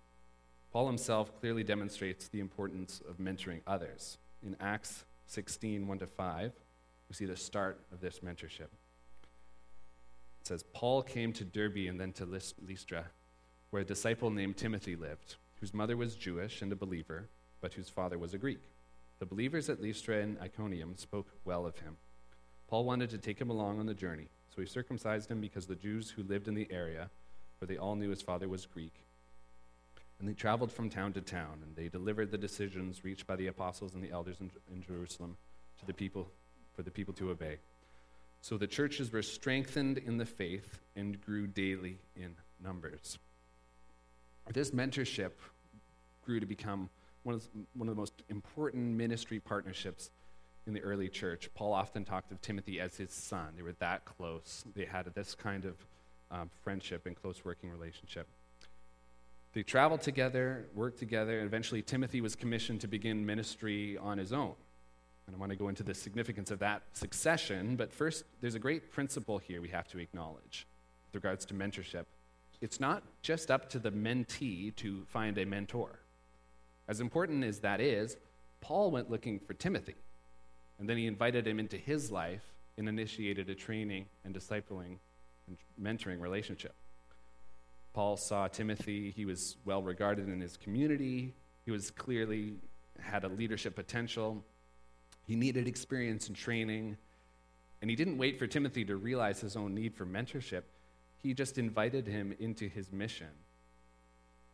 Paul 0.73 0.87
himself 0.87 1.37
clearly 1.41 1.65
demonstrates 1.65 2.29
the 2.29 2.39
importance 2.39 3.03
of 3.09 3.19
mentoring 3.19 3.63
others. 3.67 4.19
In 4.41 4.55
Acts 4.61 5.03
16, 5.29 5.87
1 5.87 5.99
to 5.99 6.07
5, 6.07 6.53
we 7.09 7.15
see 7.15 7.27
the 7.27 7.37
start 7.37 7.81
of 7.93 8.01
this 8.01 8.21
mentorship. 8.21 8.71
It 10.41 10.45
says, 10.45 10.65
Paul 10.73 11.03
came 11.03 11.33
to 11.35 11.45
Derbe 11.45 11.87
and 11.89 12.01
then 12.01 12.13
to 12.15 12.25
Lystra, 12.25 13.05
where 13.71 13.83
a 13.83 13.85
disciple 13.85 14.31
named 14.31 14.57
Timothy 14.57 14.97
lived, 14.97 15.37
whose 15.61 15.75
mother 15.75 15.97
was 15.97 16.17
Jewish 16.17 16.63
and 16.63 16.73
a 16.73 16.77
believer, 16.77 17.29
but 17.61 17.75
whose 17.75 17.91
father 17.91 18.19
was 18.19 18.33
a 18.33 18.39
Greek. 18.39 18.63
The 19.19 19.27
believers 19.27 19.69
at 19.69 19.83
Lystra 19.83 20.23
and 20.23 20.39
Iconium 20.41 20.97
spoke 20.97 21.29
well 21.45 21.67
of 21.67 21.79
him. 21.79 21.99
Paul 22.67 22.85
wanted 22.85 23.11
to 23.11 23.19
take 23.19 23.39
him 23.39 23.51
along 23.51 23.81
on 23.81 23.87
the 23.87 23.95
journey, 23.95 24.29
so 24.55 24.63
he 24.63 24.67
circumcised 24.67 25.31
him 25.31 25.41
because 25.41 25.67
the 25.67 25.75
Jews 25.75 26.09
who 26.11 26.23
lived 26.23 26.49
in 26.49 26.55
the 26.55 26.69
area, 26.71 27.11
for 27.59 27.67
they 27.67 27.77
all 27.77 27.97
knew 27.97 28.11
his 28.11 28.23
father 28.23 28.49
was 28.49 28.65
Greek. 28.65 29.05
And 30.19 30.29
they 30.29 30.35
traveled 30.35 30.73
from 30.73 30.91
town 30.91 31.13
to 31.13 31.21
town, 31.21 31.61
and 31.63 31.77
they 31.77 31.89
delivered 31.89 32.31
the 32.31 32.39
decisions 32.39 33.05
reached 33.05 33.27
by 33.27 33.37
the 33.37 33.47
apostles 33.47 33.95
and 33.95 34.03
the 34.03 34.11
elders 34.11 34.37
in, 34.41 34.51
in 34.73 34.83
Jerusalem 34.83 35.37
to 35.79 35.87
the 35.87 35.95
people, 35.95 36.29
for 36.75 36.83
the 36.83 36.91
people 36.91 37.15
to 37.15 37.31
obey. 37.31 37.59
So 38.41 38.57
the 38.57 38.67
churches 38.67 39.13
were 39.13 39.23
strengthened 39.23 39.99
in 39.99 40.19
the 40.19 40.25
faith 40.27 40.81
and 40.97 41.21
grew 41.21 41.47
daily 41.47 41.99
in 42.17 42.35
numbers. 42.63 43.19
This 44.53 44.71
mentorship 44.71 45.33
grew 46.25 46.41
to 46.41 46.47
become 46.47 46.89
one 47.23 47.35
of, 47.35 47.49
one 47.75 47.89
of 47.89 47.95
the 47.95 48.01
most 48.01 48.23
important 48.29 48.97
ministry 48.97 49.39
partnerships 49.39 50.11
in 50.67 50.73
the 50.75 50.81
early 50.81 51.09
church. 51.09 51.51
Paul 51.55 51.73
often 51.73 52.05
talked 52.05 52.33
of 52.33 52.41
Timothy 52.41 52.81
as 52.81 52.97
his 52.97 53.11
son. 53.11 53.55
They 53.57 53.63
were 53.63 53.75
that 53.81 54.05
close. 54.05 54.65
They 54.75 54.85
had 54.85 55.07
this 55.15 55.35
kind 55.35 55.65
of 55.65 55.75
um, 56.31 56.51
friendship 56.63 57.07
and 57.07 57.21
close 57.21 57.45
working 57.45 57.71
relationship. 57.71 58.27
They 59.53 59.63
traveled 59.63 60.03
together, 60.03 60.67
worked 60.75 60.99
together, 60.99 61.39
and 61.39 61.47
eventually 61.47 61.83
Timothy 61.83 62.21
was 62.21 62.37
commissioned 62.37 62.81
to 62.83 62.89
begin 62.89 63.25
ministry 63.25 63.97
on 63.99 64.19
his 64.19 64.33
own. 64.33 64.55
And 65.27 65.35
I 65.35 65.39
want 65.39 65.51
to 65.51 65.57
go 65.57 65.69
into 65.69 65.83
the 65.83 65.95
significance 65.95 66.51
of 66.51 66.59
that 66.61 66.83
succession, 66.93 67.77
but 67.77 67.93
first, 67.93 68.25
there's 68.41 68.55
a 68.55 68.59
great 68.59 68.91
principle 68.91 69.39
here 69.39 69.61
we 69.61 69.69
have 69.69 69.89
to 69.89 69.99
acknowledge 69.99 70.67
with 71.07 71.15
regards 71.15 71.45
to 71.47 71.55
mentorship. 71.55 72.05
It's 72.61 72.81
not 72.81 73.03
just 73.23 73.51
up 73.51 73.69
to 73.71 73.79
the 73.79 73.91
mentee 73.91 74.75
to 74.77 75.05
find 75.07 75.39
a 75.39 75.45
mentor. 75.45 76.01
As 76.89 77.01
important 77.01 77.45
as 77.45 77.61
that 77.61 77.81
is, 77.81 78.17
Paul 78.61 78.91
went 78.91 79.11
looking 79.11 79.39
for 79.39 79.55
Timothy. 79.55 79.95
And 80.79 80.89
then 80.89 80.97
he 80.97 81.07
invited 81.07 81.47
him 81.47 81.59
into 81.59 81.77
his 81.77 82.11
life 82.11 82.45
and 82.77 82.89
initiated 82.89 83.51
a 83.51 83.55
training 83.55 84.07
and 84.25 84.35
discipling 84.35 84.99
and 85.47 85.57
mentoring 85.81 86.21
relationship. 86.21 86.75
Paul 87.93 88.17
saw 88.17 88.49
Timothy, 88.49 89.11
he 89.11 89.25
was 89.25 89.57
well 89.65 89.83
regarded 89.83 90.29
in 90.29 90.41
his 90.41 90.57
community, 90.57 91.35
he 91.65 91.71
was 91.71 91.91
clearly 91.91 92.57
had 93.01 93.25
a 93.25 93.29
leadership 93.29 93.75
potential. 93.75 94.45
He 95.25 95.37
needed 95.37 95.69
experience 95.69 96.29
and 96.29 96.37
training, 96.37 96.97
and 97.81 97.91
he 97.91 97.97
didn't 97.97 98.19
wait 98.19 98.39
for 98.39 98.47
Timothy 98.47 98.85
to 98.87 98.97
realize 98.97 99.41
his 99.41 99.57
own 99.57 99.75
need 99.75 99.95
for 99.95 100.07
mentorship. 100.07 100.63
He 101.23 101.35
just 101.35 101.59
invited 101.59 102.07
him 102.07 102.35
into 102.39 102.69
his 102.69 102.93
mission. 102.93 103.29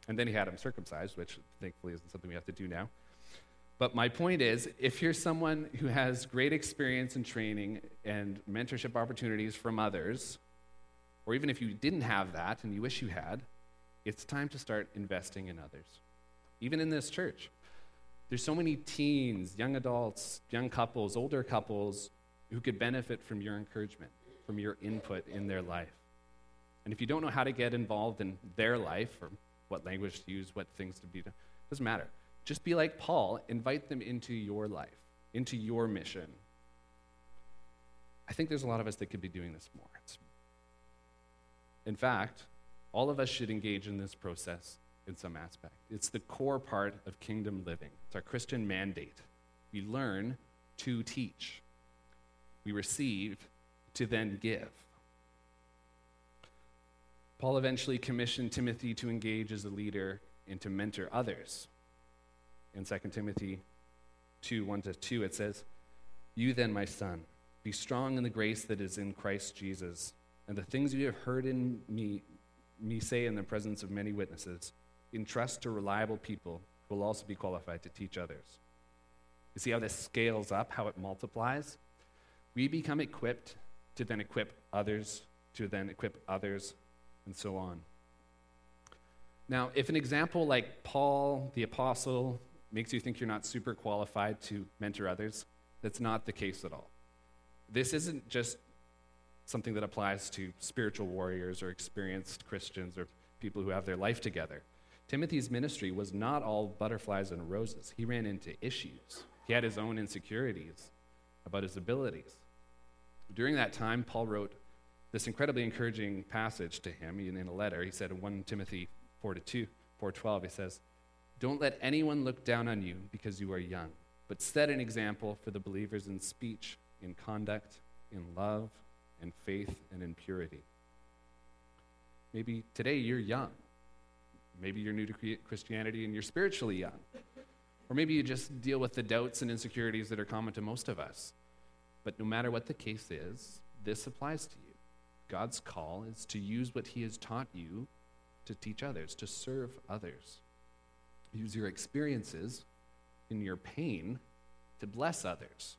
And 0.08 0.18
then 0.18 0.26
he 0.26 0.34
had 0.34 0.48
him 0.48 0.58
circumcised, 0.58 1.16
which 1.16 1.38
thankfully 1.60 1.94
isn't 1.94 2.10
something 2.10 2.28
we 2.28 2.34
have 2.34 2.44
to 2.46 2.52
do 2.52 2.68
now. 2.68 2.90
But 3.78 3.94
my 3.94 4.08
point 4.08 4.42
is 4.42 4.68
if 4.78 5.02
you're 5.02 5.12
someone 5.12 5.68
who 5.78 5.86
has 5.86 6.26
great 6.26 6.52
experience 6.52 7.16
and 7.16 7.24
training 7.24 7.80
and 8.04 8.40
mentorship 8.50 8.96
opportunities 8.96 9.54
from 9.54 9.78
others, 9.78 10.38
or 11.26 11.34
even 11.34 11.50
if 11.50 11.60
you 11.60 11.72
didn't 11.74 12.02
have 12.02 12.32
that 12.32 12.64
and 12.64 12.74
you 12.74 12.82
wish 12.82 13.02
you 13.02 13.08
had, 13.08 13.42
it's 14.04 14.24
time 14.24 14.48
to 14.50 14.58
start 14.58 14.88
investing 14.94 15.48
in 15.48 15.58
others. 15.58 15.86
Even 16.60 16.80
in 16.80 16.90
this 16.90 17.10
church, 17.10 17.50
there's 18.28 18.42
so 18.44 18.54
many 18.54 18.76
teens, 18.76 19.54
young 19.56 19.76
adults, 19.76 20.40
young 20.50 20.68
couples, 20.68 21.16
older 21.16 21.42
couples 21.42 22.10
who 22.50 22.60
could 22.60 22.78
benefit 22.78 23.22
from 23.22 23.40
your 23.40 23.56
encouragement, 23.56 24.10
from 24.46 24.58
your 24.58 24.76
input 24.82 25.26
in 25.28 25.46
their 25.46 25.62
life. 25.62 25.92
And 26.84 26.92
if 26.92 27.00
you 27.00 27.06
don't 27.06 27.22
know 27.22 27.30
how 27.30 27.44
to 27.44 27.52
get 27.52 27.74
involved 27.74 28.20
in 28.20 28.38
their 28.56 28.76
life 28.76 29.10
or 29.22 29.30
what 29.68 29.84
language 29.86 30.24
to 30.24 30.30
use, 30.30 30.54
what 30.54 30.66
things 30.76 31.00
to 31.00 31.06
be 31.06 31.22
doesn't 31.70 31.84
matter. 31.84 32.06
Just 32.44 32.62
be 32.62 32.74
like 32.74 32.98
Paul, 32.98 33.40
invite 33.48 33.88
them 33.88 34.02
into 34.02 34.34
your 34.34 34.68
life, 34.68 34.88
into 35.32 35.56
your 35.56 35.88
mission. 35.88 36.26
I 38.28 38.32
think 38.32 38.48
there's 38.48 38.62
a 38.62 38.68
lot 38.68 38.80
of 38.80 38.86
us 38.86 38.96
that 38.96 39.06
could 39.06 39.20
be 39.20 39.28
doing 39.28 39.52
this 39.52 39.70
more. 39.76 39.88
It's, 40.02 40.18
in 41.86 41.96
fact, 41.96 42.44
all 42.92 43.10
of 43.10 43.20
us 43.20 43.28
should 43.28 43.50
engage 43.50 43.88
in 43.88 43.98
this 43.98 44.14
process 44.14 44.78
in 45.06 45.16
some 45.16 45.36
aspect. 45.36 45.74
It's 45.90 46.08
the 46.08 46.20
core 46.20 46.58
part 46.58 46.94
of 47.06 47.20
kingdom 47.20 47.62
living, 47.66 47.90
it's 48.06 48.16
our 48.16 48.22
Christian 48.22 48.66
mandate. 48.66 49.18
We 49.72 49.82
learn 49.82 50.36
to 50.78 51.02
teach, 51.02 51.62
we 52.64 52.72
receive 52.72 53.36
to 53.94 54.06
then 54.06 54.38
give. 54.40 54.70
Paul 57.38 57.58
eventually 57.58 57.98
commissioned 57.98 58.52
Timothy 58.52 58.94
to 58.94 59.10
engage 59.10 59.52
as 59.52 59.64
a 59.64 59.68
leader 59.68 60.20
and 60.48 60.60
to 60.60 60.70
mentor 60.70 61.08
others. 61.12 61.68
In 62.74 62.84
2 62.84 62.98
Timothy 63.10 63.60
2 64.42 64.64
1 64.64 64.82
to 64.82 64.94
2, 64.94 65.22
it 65.24 65.34
says, 65.34 65.64
You 66.34 66.54
then, 66.54 66.72
my 66.72 66.84
son, 66.84 67.24
be 67.62 67.72
strong 67.72 68.16
in 68.16 68.22
the 68.22 68.30
grace 68.30 68.64
that 68.64 68.80
is 68.80 68.98
in 68.98 69.12
Christ 69.12 69.56
Jesus, 69.56 70.12
and 70.48 70.56
the 70.56 70.62
things 70.62 70.94
you 70.94 71.06
have 71.06 71.16
heard 71.16 71.46
in 71.46 71.80
me, 71.88 72.22
me 72.80 73.00
say 73.00 73.26
in 73.26 73.34
the 73.34 73.42
presence 73.42 73.82
of 73.82 73.90
many 73.90 74.12
witnesses, 74.12 74.72
entrust 75.12 75.62
to 75.62 75.70
reliable 75.70 76.16
people 76.16 76.60
who 76.88 76.96
will 76.96 77.02
also 77.04 77.24
be 77.24 77.34
qualified 77.34 77.82
to 77.82 77.88
teach 77.88 78.18
others. 78.18 78.58
You 79.54 79.60
see 79.60 79.70
how 79.70 79.78
this 79.78 79.94
scales 79.94 80.52
up, 80.52 80.72
how 80.72 80.88
it 80.88 80.98
multiplies? 80.98 81.78
We 82.54 82.68
become 82.68 83.00
equipped 83.00 83.56
to 83.96 84.04
then 84.04 84.20
equip 84.20 84.52
others, 84.72 85.22
to 85.54 85.68
then 85.68 85.88
equip 85.88 86.22
others, 86.28 86.74
and 87.26 87.34
so 87.34 87.56
on. 87.56 87.80
Now, 89.48 89.70
if 89.74 89.88
an 89.88 89.96
example 89.96 90.46
like 90.46 90.82
Paul 90.84 91.52
the 91.54 91.62
Apostle 91.62 92.40
makes 92.72 92.92
you 92.92 93.00
think 93.00 93.20
you're 93.20 93.28
not 93.28 93.46
super 93.46 93.74
qualified 93.74 94.40
to 94.42 94.66
mentor 94.80 95.06
others, 95.06 95.46
that's 95.82 96.00
not 96.00 96.26
the 96.26 96.32
case 96.32 96.64
at 96.64 96.72
all. 96.72 96.90
This 97.70 97.92
isn't 97.92 98.28
just 98.28 98.58
something 99.44 99.74
that 99.74 99.84
applies 99.84 100.30
to 100.30 100.52
spiritual 100.58 101.06
warriors 101.06 101.62
or 101.62 101.70
experienced 101.70 102.46
Christians 102.46 102.96
or 102.96 103.08
people 103.40 103.62
who 103.62 103.70
have 103.70 103.84
their 103.84 103.96
life 103.96 104.20
together. 104.20 104.62
Timothy's 105.06 105.50
ministry 105.50 105.90
was 105.90 106.14
not 106.14 106.42
all 106.42 106.74
butterflies 106.78 107.30
and 107.30 107.50
roses. 107.50 107.92
He 107.96 108.04
ran 108.04 108.24
into 108.24 108.54
issues. 108.64 109.24
He 109.46 109.52
had 109.52 109.64
his 109.64 109.76
own 109.76 109.98
insecurities 109.98 110.90
about 111.44 111.62
his 111.62 111.76
abilities. 111.76 112.36
During 113.32 113.54
that 113.56 113.72
time, 113.72 114.04
Paul 114.04 114.26
wrote 114.26 114.54
this 115.12 115.26
incredibly 115.26 115.62
encouraging 115.62 116.24
passage 116.24 116.80
to 116.80 116.90
him 116.90 117.20
in, 117.20 117.46
a 117.46 117.52
letter. 117.52 117.82
He 117.84 117.90
said 117.90 118.10
in 118.10 118.20
1 118.20 118.44
Timothy 118.44 118.88
4 119.20 119.34
to 119.34 119.40
2, 119.40 119.66
412, 119.98 120.42
he 120.42 120.48
says, 120.48 120.80
Don't 121.38 121.60
let 121.60 121.78
anyone 121.80 122.24
look 122.24 122.44
down 122.44 122.66
on 122.66 122.82
you 122.82 122.96
because 123.12 123.40
you 123.40 123.52
are 123.52 123.58
young, 123.58 123.90
but 124.26 124.40
set 124.42 124.70
an 124.70 124.80
example 124.80 125.38
for 125.44 125.50
the 125.50 125.60
believers 125.60 126.06
in 126.06 126.18
speech, 126.18 126.78
in 127.02 127.14
conduct, 127.14 127.80
in 128.10 128.24
love, 128.34 128.70
in 129.22 129.32
faith, 129.44 129.74
and 129.92 130.02
in 130.02 130.14
purity. 130.14 130.62
Maybe 132.32 132.64
today 132.74 132.96
you're 132.96 133.18
young. 133.18 133.50
Maybe 134.60 134.80
you're 134.80 134.92
new 134.92 135.06
to 135.06 135.36
Christianity 135.44 136.04
and 136.04 136.12
you're 136.12 136.22
spiritually 136.22 136.76
young. 136.76 136.98
Or 137.88 137.94
maybe 137.94 138.14
you 138.14 138.22
just 138.22 138.60
deal 138.60 138.78
with 138.78 138.94
the 138.94 139.02
doubts 139.02 139.42
and 139.42 139.50
insecurities 139.50 140.08
that 140.08 140.18
are 140.18 140.24
common 140.24 140.54
to 140.54 140.60
most 140.60 140.88
of 140.88 140.98
us. 140.98 141.32
But 142.02 142.18
no 142.18 142.24
matter 142.24 142.50
what 142.50 142.66
the 142.66 142.74
case 142.74 143.10
is, 143.10 143.60
this 143.82 144.06
applies 144.06 144.46
to 144.46 144.56
you. 144.56 144.74
God's 145.28 145.60
call 145.60 146.04
is 146.04 146.24
to 146.26 146.38
use 146.38 146.74
what 146.74 146.88
He 146.88 147.02
has 147.02 147.16
taught 147.18 147.48
you 147.52 147.88
to 148.46 148.54
teach 148.54 148.82
others, 148.82 149.14
to 149.16 149.26
serve 149.26 149.70
others. 149.88 150.40
Use 151.32 151.56
your 151.56 151.66
experiences 151.66 152.64
in 153.30 153.42
your 153.42 153.56
pain 153.56 154.18
to 154.80 154.86
bless 154.86 155.24
others. 155.24 155.76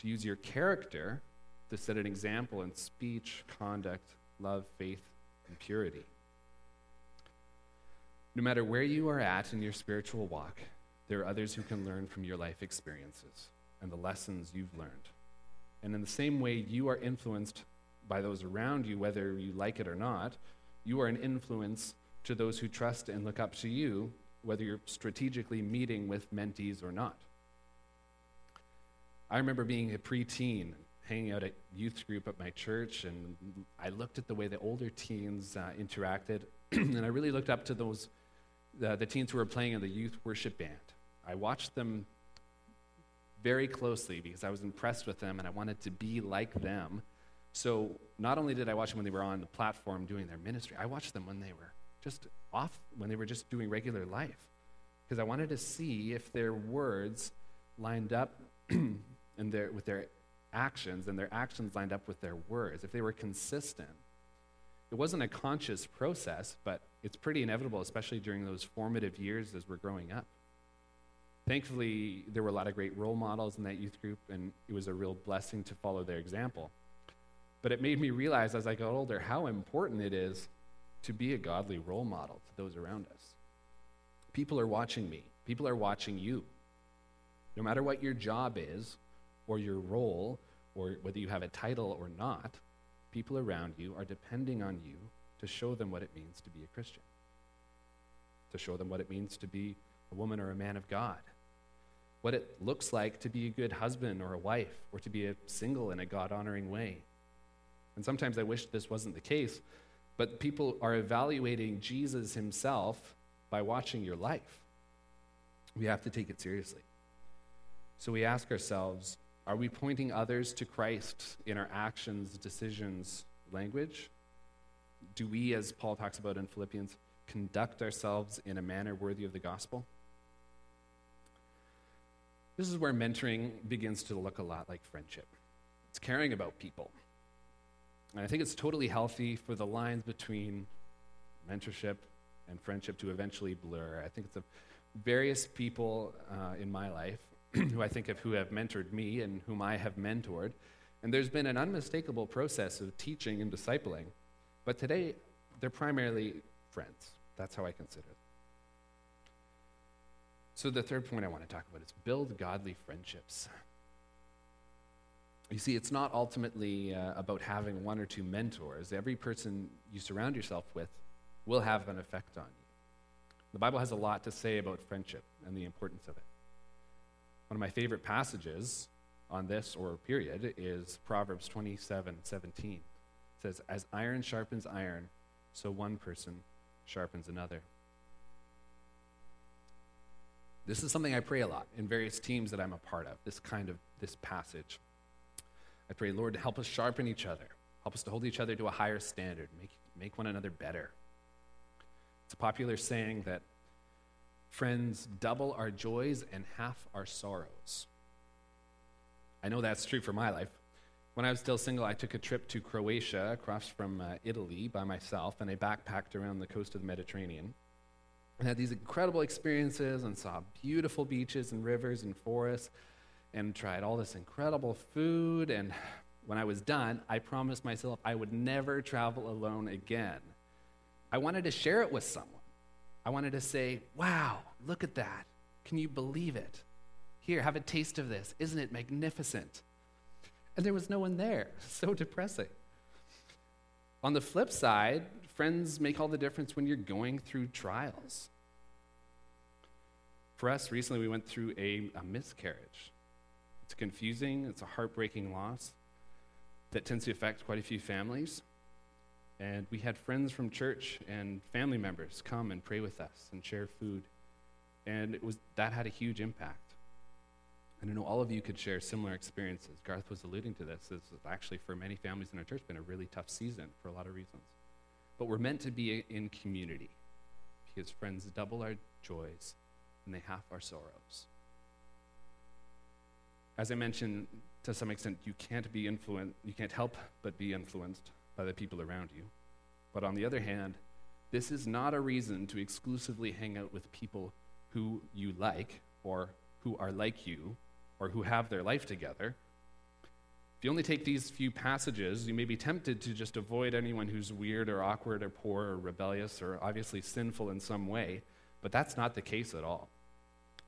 To 0.00 0.08
use 0.08 0.24
your 0.24 0.36
character 0.36 1.22
to 1.70 1.76
set 1.76 1.96
an 1.96 2.06
example 2.06 2.62
in 2.62 2.74
speech, 2.74 3.44
conduct, 3.58 4.14
love, 4.38 4.64
faith, 4.78 5.02
and 5.48 5.58
purity. 5.58 6.04
No 8.34 8.42
matter 8.42 8.64
where 8.64 8.82
you 8.82 9.08
are 9.08 9.20
at 9.20 9.52
in 9.52 9.62
your 9.62 9.72
spiritual 9.72 10.26
walk, 10.26 10.60
there 11.08 11.20
are 11.20 11.26
others 11.26 11.54
who 11.54 11.62
can 11.62 11.86
learn 11.86 12.06
from 12.06 12.24
your 12.24 12.36
life 12.36 12.62
experiences 12.62 13.48
and 13.80 13.90
the 13.90 13.96
lessons 13.96 14.52
you've 14.54 14.76
learned. 14.76 14.90
And 15.82 15.94
in 15.94 16.00
the 16.00 16.06
same 16.06 16.40
way 16.40 16.54
you 16.54 16.88
are 16.88 16.96
influenced 16.96 17.64
by 18.08 18.20
those 18.20 18.42
around 18.42 18.86
you, 18.86 18.98
whether 18.98 19.38
you 19.38 19.52
like 19.52 19.80
it 19.80 19.88
or 19.88 19.94
not, 19.94 20.36
you 20.84 21.00
are 21.00 21.06
an 21.08 21.16
influence 21.16 21.94
to 22.24 22.34
those 22.34 22.58
who 22.58 22.68
trust 22.68 23.08
and 23.08 23.24
look 23.24 23.40
up 23.40 23.54
to 23.56 23.68
you, 23.68 24.12
whether 24.42 24.64
you're 24.64 24.80
strategically 24.86 25.62
meeting 25.62 26.08
with 26.08 26.32
mentees 26.34 26.82
or 26.82 26.92
not. 26.92 27.16
I 29.30 29.38
remember 29.38 29.64
being 29.64 29.94
a 29.94 29.98
preteen, 29.98 30.74
hanging 31.08 31.32
out 31.32 31.42
at 31.42 31.54
youth 31.74 32.06
group 32.06 32.28
at 32.28 32.38
my 32.38 32.50
church, 32.50 33.04
and 33.04 33.36
I 33.78 33.90
looked 33.90 34.18
at 34.18 34.26
the 34.26 34.34
way 34.34 34.48
the 34.48 34.58
older 34.58 34.90
teens 34.90 35.56
uh, 35.56 35.70
interacted, 35.78 36.42
and 36.72 37.04
I 37.04 37.08
really 37.08 37.30
looked 37.30 37.50
up 37.50 37.64
to 37.66 37.74
those 37.74 38.08
the, 38.78 38.96
the 38.96 39.06
teens 39.06 39.30
who 39.30 39.38
were 39.38 39.46
playing 39.46 39.72
in 39.72 39.80
the 39.80 39.88
youth 39.88 40.16
worship 40.24 40.58
band. 40.58 40.72
I 41.26 41.34
watched 41.34 41.74
them 41.74 42.06
very 43.42 43.68
closely 43.68 44.20
because 44.20 44.44
I 44.44 44.50
was 44.50 44.62
impressed 44.62 45.06
with 45.06 45.20
them 45.20 45.38
and 45.38 45.46
I 45.46 45.50
wanted 45.50 45.80
to 45.82 45.90
be 45.90 46.20
like 46.20 46.54
them. 46.54 47.02
So 47.52 47.98
not 48.18 48.38
only 48.38 48.54
did 48.54 48.68
I 48.68 48.74
watch 48.74 48.90
them 48.90 48.98
when 48.98 49.04
they 49.04 49.10
were 49.10 49.22
on 49.22 49.40
the 49.40 49.46
platform 49.46 50.04
doing 50.04 50.26
their 50.26 50.38
ministry, 50.38 50.76
I 50.78 50.86
watched 50.86 51.14
them 51.14 51.26
when 51.26 51.40
they 51.40 51.52
were 51.52 51.72
just 52.02 52.26
off, 52.52 52.78
when 52.96 53.08
they 53.08 53.16
were 53.16 53.26
just 53.26 53.48
doing 53.50 53.70
regular 53.70 54.04
life. 54.04 54.36
Because 55.08 55.18
I 55.18 55.22
wanted 55.22 55.48
to 55.50 55.58
see 55.58 56.12
if 56.12 56.32
their 56.32 56.52
words 56.52 57.32
lined 57.78 58.12
up 58.12 58.40
in 58.68 59.00
their, 59.38 59.70
with 59.72 59.84
their 59.84 60.06
actions 60.56 61.06
and 61.06 61.18
their 61.18 61.32
actions 61.32 61.74
lined 61.74 61.92
up 61.92 62.08
with 62.08 62.20
their 62.20 62.34
words, 62.48 62.82
if 62.82 62.90
they 62.90 63.02
were 63.02 63.12
consistent. 63.12 63.88
It 64.90 64.94
wasn't 64.94 65.22
a 65.22 65.28
conscious 65.28 65.86
process, 65.86 66.56
but 66.64 66.80
it's 67.02 67.16
pretty 67.16 67.42
inevitable, 67.42 67.80
especially 67.80 68.18
during 68.18 68.46
those 68.46 68.64
formative 68.64 69.18
years 69.18 69.54
as 69.54 69.68
we're 69.68 69.76
growing 69.76 70.10
up. 70.10 70.26
Thankfully, 71.46 72.24
there 72.32 72.42
were 72.42 72.48
a 72.48 72.52
lot 72.52 72.66
of 72.66 72.74
great 72.74 72.96
role 72.96 73.14
models 73.14 73.58
in 73.58 73.64
that 73.64 73.78
youth 73.78 74.00
group, 74.00 74.18
and 74.28 74.52
it 74.68 74.72
was 74.72 74.88
a 74.88 74.94
real 74.94 75.14
blessing 75.14 75.62
to 75.64 75.74
follow 75.74 76.02
their 76.02 76.18
example. 76.18 76.70
But 77.62 77.72
it 77.72 77.82
made 77.82 78.00
me 78.00 78.10
realize 78.10 78.54
as 78.54 78.66
I 78.66 78.74
got 78.74 78.90
older 78.90 79.20
how 79.20 79.46
important 79.46 80.00
it 80.00 80.12
is 80.12 80.48
to 81.02 81.12
be 81.12 81.34
a 81.34 81.38
godly 81.38 81.78
role 81.78 82.04
model 82.04 82.40
to 82.48 82.56
those 82.56 82.76
around 82.76 83.06
us. 83.12 83.34
People 84.32 84.58
are 84.58 84.66
watching 84.66 85.08
me, 85.08 85.24
people 85.44 85.68
are 85.68 85.76
watching 85.76 86.18
you. 86.18 86.44
No 87.56 87.62
matter 87.62 87.82
what 87.82 88.02
your 88.02 88.12
job 88.12 88.56
is, 88.58 88.96
or 89.46 89.58
your 89.58 89.78
role, 89.78 90.38
or 90.76 90.98
whether 91.02 91.18
you 91.18 91.28
have 91.28 91.42
a 91.42 91.48
title 91.48 91.96
or 91.98 92.08
not, 92.08 92.54
people 93.10 93.38
around 93.38 93.74
you 93.76 93.94
are 93.96 94.04
depending 94.04 94.62
on 94.62 94.78
you 94.84 94.96
to 95.38 95.46
show 95.46 95.74
them 95.74 95.90
what 95.90 96.02
it 96.02 96.10
means 96.14 96.40
to 96.42 96.50
be 96.50 96.62
a 96.62 96.66
Christian, 96.68 97.02
to 98.52 98.58
show 98.58 98.76
them 98.76 98.88
what 98.88 99.00
it 99.00 99.10
means 99.10 99.36
to 99.38 99.46
be 99.46 99.76
a 100.12 100.14
woman 100.14 100.38
or 100.38 100.50
a 100.50 100.54
man 100.54 100.76
of 100.76 100.88
God, 100.88 101.18
what 102.20 102.34
it 102.34 102.56
looks 102.60 102.92
like 102.92 103.20
to 103.20 103.28
be 103.28 103.46
a 103.46 103.50
good 103.50 103.72
husband 103.72 104.22
or 104.22 104.34
a 104.34 104.38
wife, 104.38 104.82
or 104.92 105.00
to 105.00 105.10
be 105.10 105.26
a 105.26 105.36
single 105.46 105.90
in 105.90 106.00
a 106.00 106.06
God 106.06 106.32
honoring 106.32 106.70
way. 106.70 106.98
And 107.96 108.04
sometimes 108.04 108.38
I 108.38 108.42
wish 108.42 108.66
this 108.66 108.90
wasn't 108.90 109.14
the 109.14 109.20
case, 109.20 109.60
but 110.16 110.38
people 110.40 110.76
are 110.80 110.94
evaluating 110.94 111.80
Jesus 111.80 112.34
himself 112.34 113.14
by 113.50 113.62
watching 113.62 114.02
your 114.02 114.16
life. 114.16 114.60
We 115.74 115.86
have 115.86 116.02
to 116.02 116.10
take 116.10 116.30
it 116.30 116.40
seriously. 116.40 116.82
So 117.98 118.12
we 118.12 118.24
ask 118.24 118.50
ourselves 118.50 119.18
are 119.46 119.56
we 119.56 119.68
pointing 119.68 120.12
others 120.12 120.52
to 120.54 120.64
Christ 120.64 121.36
in 121.46 121.56
our 121.56 121.68
actions, 121.72 122.36
decisions, 122.36 123.24
language? 123.52 124.10
Do 125.14 125.28
we, 125.28 125.54
as 125.54 125.72
Paul 125.72 125.94
talks 125.94 126.18
about 126.18 126.36
in 126.36 126.46
Philippians, 126.46 126.96
conduct 127.28 127.80
ourselves 127.80 128.40
in 128.44 128.58
a 128.58 128.62
manner 128.62 128.94
worthy 128.94 129.24
of 129.24 129.32
the 129.32 129.38
gospel? 129.38 129.86
This 132.56 132.68
is 132.68 132.78
where 132.78 132.92
mentoring 132.92 133.50
begins 133.68 134.02
to 134.04 134.18
look 134.18 134.38
a 134.38 134.42
lot 134.42 134.68
like 134.68 134.82
friendship. 134.90 135.26
It's 135.90 135.98
caring 135.98 136.32
about 136.32 136.58
people. 136.58 136.90
And 138.14 138.24
I 138.24 138.26
think 138.26 138.42
it's 138.42 138.54
totally 138.54 138.88
healthy 138.88 139.36
for 139.36 139.54
the 139.54 139.66
lines 139.66 140.02
between 140.02 140.66
mentorship 141.50 141.96
and 142.48 142.60
friendship 142.60 142.98
to 142.98 143.10
eventually 143.10 143.54
blur. 143.54 144.02
I 144.04 144.08
think 144.08 144.28
it's 144.28 144.36
a, 144.36 144.42
various 145.04 145.46
people 145.46 146.14
uh, 146.30 146.54
in 146.60 146.72
my 146.72 146.90
life 146.90 147.18
who 147.72 147.82
I 147.82 147.88
think 147.88 148.08
of 148.08 148.18
who 148.18 148.32
have 148.32 148.50
mentored 148.50 148.92
me 148.92 149.22
and 149.22 149.40
whom 149.46 149.62
I 149.62 149.76
have 149.76 149.96
mentored. 149.96 150.52
And 151.02 151.12
there's 151.12 151.30
been 151.30 151.46
an 151.46 151.56
unmistakable 151.56 152.26
process 152.26 152.80
of 152.80 152.96
teaching 152.98 153.40
and 153.40 153.50
discipling. 153.50 154.06
But 154.64 154.78
today, 154.78 155.14
they're 155.60 155.70
primarily 155.70 156.42
friends. 156.70 157.12
That's 157.36 157.54
how 157.54 157.64
I 157.64 157.72
consider 157.72 158.08
it. 158.10 158.16
So, 160.54 160.70
the 160.70 160.82
third 160.82 161.08
point 161.08 161.24
I 161.24 161.28
want 161.28 161.48
to 161.48 161.54
talk 161.54 161.64
about 161.70 161.82
is 161.82 161.92
build 162.04 162.36
godly 162.38 162.76
friendships. 162.86 163.48
You 165.50 165.58
see, 165.58 165.76
it's 165.76 165.92
not 165.92 166.12
ultimately 166.12 166.94
uh, 166.94 167.12
about 167.14 167.40
having 167.40 167.84
one 167.84 168.00
or 168.00 168.06
two 168.06 168.24
mentors. 168.24 168.92
Every 168.92 169.14
person 169.14 169.68
you 169.92 170.00
surround 170.00 170.34
yourself 170.34 170.64
with 170.74 170.88
will 171.44 171.60
have 171.60 171.88
an 171.88 171.98
effect 171.98 172.36
on 172.36 172.44
you. 172.44 172.64
The 173.52 173.60
Bible 173.60 173.78
has 173.78 173.92
a 173.92 173.96
lot 173.96 174.24
to 174.24 174.32
say 174.32 174.58
about 174.58 174.80
friendship 174.88 175.22
and 175.46 175.56
the 175.56 175.64
importance 175.64 176.08
of 176.08 176.16
it. 176.16 176.22
One 177.48 177.56
of 177.56 177.60
my 177.60 177.70
favorite 177.70 178.02
passages 178.02 178.88
on 179.30 179.46
this 179.46 179.76
or 179.76 179.96
period 179.96 180.54
is 180.56 180.98
Proverbs 181.04 181.48
27 181.48 182.16
17. 182.22 182.72
It 182.72 182.80
says, 183.42 183.60
As 183.68 183.86
iron 183.92 184.22
sharpens 184.22 184.66
iron, 184.66 185.08
so 185.52 185.70
one 185.70 185.96
person 185.96 186.40
sharpens 186.84 187.28
another. 187.28 187.62
This 190.66 190.82
is 190.82 190.90
something 190.90 191.14
I 191.14 191.20
pray 191.20 191.42
a 191.42 191.46
lot 191.46 191.68
in 191.78 191.86
various 191.86 192.18
teams 192.18 192.50
that 192.50 192.60
I'm 192.60 192.72
a 192.72 192.78
part 192.78 193.06
of, 193.06 193.18
this 193.24 193.38
kind 193.38 193.68
of 193.68 193.76
this 194.00 194.16
passage. 194.20 194.80
I 195.88 195.94
pray, 195.94 196.10
Lord, 196.10 196.34
to 196.34 196.40
help 196.40 196.58
us 196.58 196.66
sharpen 196.66 197.06
each 197.06 197.26
other, 197.26 197.46
help 197.84 197.94
us 197.94 198.02
to 198.02 198.10
hold 198.10 198.24
each 198.24 198.40
other 198.40 198.56
to 198.56 198.66
a 198.66 198.70
higher 198.70 198.98
standard, 198.98 199.48
make, 199.60 199.70
make 199.98 200.18
one 200.18 200.26
another 200.26 200.50
better. 200.50 200.90
It's 202.24 202.34
a 202.34 202.36
popular 202.36 202.76
saying 202.76 203.22
that 203.26 203.42
friends 204.56 205.06
double 205.20 205.54
our 205.58 205.70
joys 205.70 206.24
and 206.32 206.42
half 206.56 206.88
our 206.94 207.04
sorrows. 207.04 207.86
I 209.42 209.50
know 209.50 209.60
that's 209.60 209.84
true 209.84 210.00
for 210.00 210.14
my 210.14 210.30
life. 210.30 210.48
When 211.12 211.26
I 211.26 211.30
was 211.30 211.40
still 211.40 211.58
single, 211.58 211.84
I 211.84 211.92
took 211.92 212.14
a 212.14 212.18
trip 212.18 212.48
to 212.48 212.62
Croatia 212.62 213.32
across 213.32 213.68
from 213.68 214.00
uh, 214.00 214.14
Italy 214.24 214.68
by 214.68 214.82
myself, 214.84 215.36
and 215.40 215.50
I 215.50 215.56
backpacked 215.56 216.14
around 216.14 216.38
the 216.38 216.46
coast 216.46 216.74
of 216.74 216.80
the 216.80 216.86
Mediterranean 216.86 217.52
and 218.38 218.48
had 218.48 218.56
these 218.56 218.72
incredible 218.72 219.20
experiences 219.20 220.04
and 220.04 220.16
saw 220.16 220.40
beautiful 220.62 221.04
beaches 221.04 221.52
and 221.52 221.62
rivers 221.62 222.02
and 222.02 222.16
forests 222.16 222.70
and 223.34 223.54
tried 223.54 223.82
all 223.82 223.98
this 223.98 224.14
incredible 224.14 224.72
food. 224.94 225.50
And 225.50 225.70
when 226.24 226.38
I 226.38 226.44
was 226.44 226.62
done, 226.62 227.02
I 227.10 227.18
promised 227.18 227.62
myself 227.62 227.98
I 228.06 228.14
would 228.14 228.32
never 228.32 228.80
travel 228.80 229.28
alone 229.28 229.68
again. 229.68 230.20
I 231.12 231.18
wanted 231.18 231.44
to 231.44 231.50
share 231.50 231.82
it 231.82 231.92
with 231.92 232.04
someone. 232.04 232.32
I 233.06 233.10
wanted 233.10 233.32
to 233.32 233.40
say, 233.40 233.82
wow, 233.94 234.38
look 234.64 234.84
at 234.84 234.94
that. 234.94 235.26
Can 235.64 235.78
you 235.78 235.88
believe 235.88 236.36
it? 236.36 236.62
Here, 237.20 237.42
have 237.42 237.56
a 237.56 237.60
taste 237.60 237.98
of 237.98 238.08
this. 238.08 238.34
Isn't 238.38 238.58
it 238.58 238.70
magnificent? 238.70 239.62
And 240.56 240.64
there 240.64 240.72
was 240.72 240.88
no 240.88 240.98
one 240.98 241.16
there. 241.16 241.48
So 241.68 241.92
depressing. 241.92 242.46
On 244.02 244.12
the 244.12 244.20
flip 244.20 244.52
side, 244.52 245.02
friends 245.34 245.80
make 245.80 245.98
all 245.98 246.08
the 246.08 246.18
difference 246.18 246.54
when 246.54 246.66
you're 246.66 246.76
going 246.76 247.18
through 247.18 247.48
trials. 247.48 248.28
For 250.36 250.48
us, 250.48 250.70
recently 250.70 251.00
we 251.00 251.08
went 251.08 251.26
through 251.26 251.54
a, 251.58 251.90
a 251.98 252.04
miscarriage. 252.04 252.92
It's 253.64 253.74
confusing, 253.74 254.46
it's 254.48 254.62
a 254.62 254.66
heartbreaking 254.66 255.32
loss 255.32 255.72
that 256.70 256.84
tends 256.84 257.04
to 257.06 257.10
affect 257.10 257.44
quite 257.44 257.58
a 257.58 257.62
few 257.62 257.80
families. 257.80 258.42
And 259.40 259.66
we 259.70 259.78
had 259.78 259.98
friends 259.98 260.32
from 260.32 260.50
church 260.50 260.98
and 261.08 261.42
family 261.52 261.78
members 261.78 262.22
come 262.22 262.52
and 262.52 262.64
pray 262.64 262.80
with 262.80 263.00
us 263.00 263.28
and 263.32 263.44
share 263.44 263.66
food. 263.66 264.04
And 264.86 265.14
it 265.14 265.22
was, 265.22 265.38
that 265.56 265.72
had 265.72 265.86
a 265.86 265.90
huge 265.90 266.20
impact. 266.20 266.74
And 267.80 267.90
I 267.90 267.94
know 267.94 268.04
all 268.04 268.20
of 268.20 268.30
you 268.30 268.40
could 268.40 268.58
share 268.58 268.80
similar 268.80 269.12
experiences. 269.12 269.80
Garth 269.84 270.08
was 270.08 270.24
alluding 270.24 270.54
to 270.54 270.64
this. 270.64 270.82
This 270.88 271.02
has 271.10 271.20
actually, 271.28 271.58
for 271.58 271.76
many 271.76 271.96
families 271.96 272.28
in 272.32 272.38
our 272.38 272.44
church, 272.44 272.62
been 272.66 272.76
a 272.76 272.82
really 272.82 273.06
tough 273.06 273.28
season 273.28 273.66
for 273.82 273.88
a 273.88 273.92
lot 273.92 274.06
of 274.06 274.14
reasons. 274.14 274.42
But 275.18 275.26
we're 275.26 275.38
meant 275.38 275.60
to 275.62 275.70
be 275.70 276.04
in 276.08 276.28
community 276.28 276.90
because 277.74 277.90
friends 277.90 278.24
double 278.24 278.62
our 278.62 278.76
joys 279.02 279.54
and 280.04 280.14
they 280.14 280.22
half 280.26 280.44
our 280.50 280.60
sorrows. 280.60 281.26
As 283.58 283.70
I 283.70 283.74
mentioned, 283.74 284.26
to 284.62 284.74
some 284.74 284.90
extent, 284.90 285.18
you 285.24 285.34
can't 285.38 285.70
be 285.72 285.86
influenced, 285.86 286.36
you 286.44 286.52
can't 286.52 286.72
help 286.72 286.96
but 287.22 287.38
be 287.38 287.52
influenced 287.52 288.10
by 288.36 288.44
the 288.44 288.52
people 288.52 288.80
around 288.80 289.10
you. 289.14 289.24
But 289.92 290.04
on 290.04 290.14
the 290.14 290.24
other 290.24 290.40
hand, 290.40 290.74
this 291.30 291.50
is 291.50 291.66
not 291.66 291.94
a 291.94 292.00
reason 292.00 292.46
to 292.48 292.58
exclusively 292.58 293.32
hang 293.32 293.56
out 293.56 293.72
with 293.72 293.90
people 293.92 294.32
who 294.76 295.00
you 295.14 295.32
like 295.38 295.80
or 296.04 296.28
who 296.58 296.76
are 296.76 296.92
like 296.92 297.26
you 297.26 297.56
or 297.98 298.10
who 298.10 298.22
have 298.22 298.50
their 298.50 298.62
life 298.62 298.84
together. 298.84 299.34
If 300.58 300.64
you 300.64 300.68
only 300.68 300.82
take 300.82 301.06
these 301.06 301.30
few 301.30 301.50
passages, 301.50 302.28
you 302.28 302.34
may 302.34 302.44
be 302.44 302.56
tempted 302.56 303.00
to 303.02 303.14
just 303.14 303.38
avoid 303.38 303.72
anyone 303.72 304.06
who's 304.06 304.34
weird 304.34 304.68
or 304.68 304.82
awkward 304.82 305.22
or 305.22 305.30
poor 305.30 305.64
or 305.64 305.78
rebellious 305.78 306.42
or 306.42 306.58
obviously 306.60 307.00
sinful 307.00 307.48
in 307.48 307.58
some 307.58 307.86
way, 307.86 308.20
but 308.60 308.70
that's 308.70 308.98
not 308.98 309.14
the 309.14 309.22
case 309.22 309.54
at 309.54 309.64
all. 309.64 309.88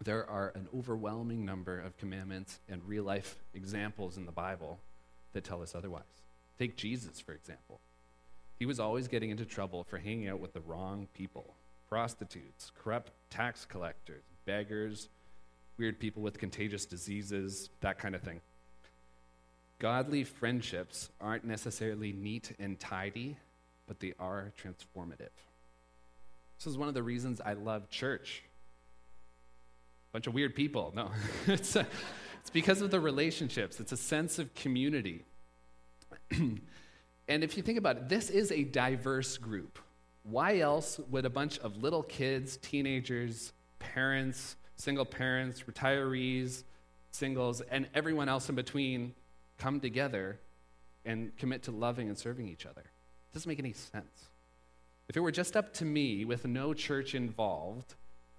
There 0.03 0.29
are 0.29 0.53
an 0.55 0.69
overwhelming 0.75 1.45
number 1.45 1.79
of 1.79 1.99
commandments 1.99 2.61
and 2.67 2.81
real 2.89 3.05
life 3.05 3.37
examples 3.53 4.17
in 4.17 4.25
the 4.25 4.33
Bible 4.33 4.79
that 5.35 5.45
tell 5.45 5.61
us 5.61 5.75
otherwise. 5.75 6.23
Take 6.59 6.79
Jesus, 6.79 7.21
for 7.21 7.33
example. 7.33 7.81
He 8.59 8.65
was 8.65 8.81
always 8.81 9.07
getting 9.07 9.29
into 9.29 9.45
trouble 9.45 9.85
for 9.85 9.99
hanging 9.99 10.29
out 10.29 10.41
with 10.41 10.55
the 10.55 10.61
wrong 10.61 11.09
people 11.13 11.55
prostitutes, 11.89 12.71
corrupt 12.83 13.13
tax 13.31 13.65
collectors, 13.65 14.25
beggars, 14.45 15.09
weird 15.79 15.99
people 15.99 16.23
with 16.23 16.39
contagious 16.39 16.85
diseases, 16.85 17.71
that 17.81 17.99
kind 17.99 18.15
of 18.15 18.23
thing. 18.23 18.41
Godly 19.79 20.25
friendships 20.25 21.11
aren't 21.21 21.45
necessarily 21.45 22.13
neat 22.13 22.53
and 22.59 22.79
tidy, 22.81 23.37
but 23.87 24.01
they 24.01 24.13
are 24.19 24.53
transformative. 24.61 25.31
This 26.59 26.67
is 26.67 26.77
one 26.77 26.89
of 26.89 26.95
the 26.95 27.03
reasons 27.03 27.41
I 27.41 27.53
love 27.53 27.89
church. 27.89 28.43
A 30.11 30.13
bunch 30.13 30.27
of 30.27 30.35
weird 30.35 30.57
people. 30.57 30.93
No, 30.97 31.11
it's, 31.47 31.77
a, 31.77 31.87
it's 32.41 32.51
because 32.51 32.81
of 32.81 32.91
the 32.91 32.99
relationships, 32.99 33.79
it's 33.79 33.93
a 33.93 33.97
sense 33.97 34.41
of 34.41 34.53
community. 34.55 35.25
and 36.33 36.61
if 37.29 37.57
you 37.57 37.63
think 37.63 37.79
about 37.79 37.97
it, 37.97 38.09
this 38.09 38.31
is 38.31 38.51
a 38.51 38.65
diverse 38.65 39.39
group. 39.39 39.79
Why 40.31 40.59
else 40.59 41.01
would 41.11 41.25
a 41.25 41.31
bunch 41.31 41.59
of 41.61 41.83
little 41.83 42.03
kids, 42.03 42.59
teenagers, 42.59 43.53
parents, 43.79 44.57
single 44.77 45.07
parents, 45.07 45.63
retirees, 45.63 46.65
singles, 47.13 47.63
and 47.63 47.89
everyone 47.95 48.29
else 48.29 48.49
in 48.49 48.55
between 48.55 49.15
come 49.57 49.81
together 49.81 50.39
and 51.05 51.35
commit 51.39 51.63
to 51.65 51.71
loving 51.71 52.09
and 52.09 52.19
serving 52.19 52.47
each 52.47 52.67
other. 52.67 52.83
It 52.83 53.35
doesn't 53.35 53.49
make 53.49 53.59
any 53.59 53.73
sense. 53.73 54.29
If 55.09 55.17
it 55.17 55.21
were 55.21 55.33
just 55.33 55.57
up 55.57 55.73
to 55.75 55.87
me 55.87 56.27
with 56.27 56.45
no 56.45 56.75
church 56.75 57.15
involved, 57.15 57.95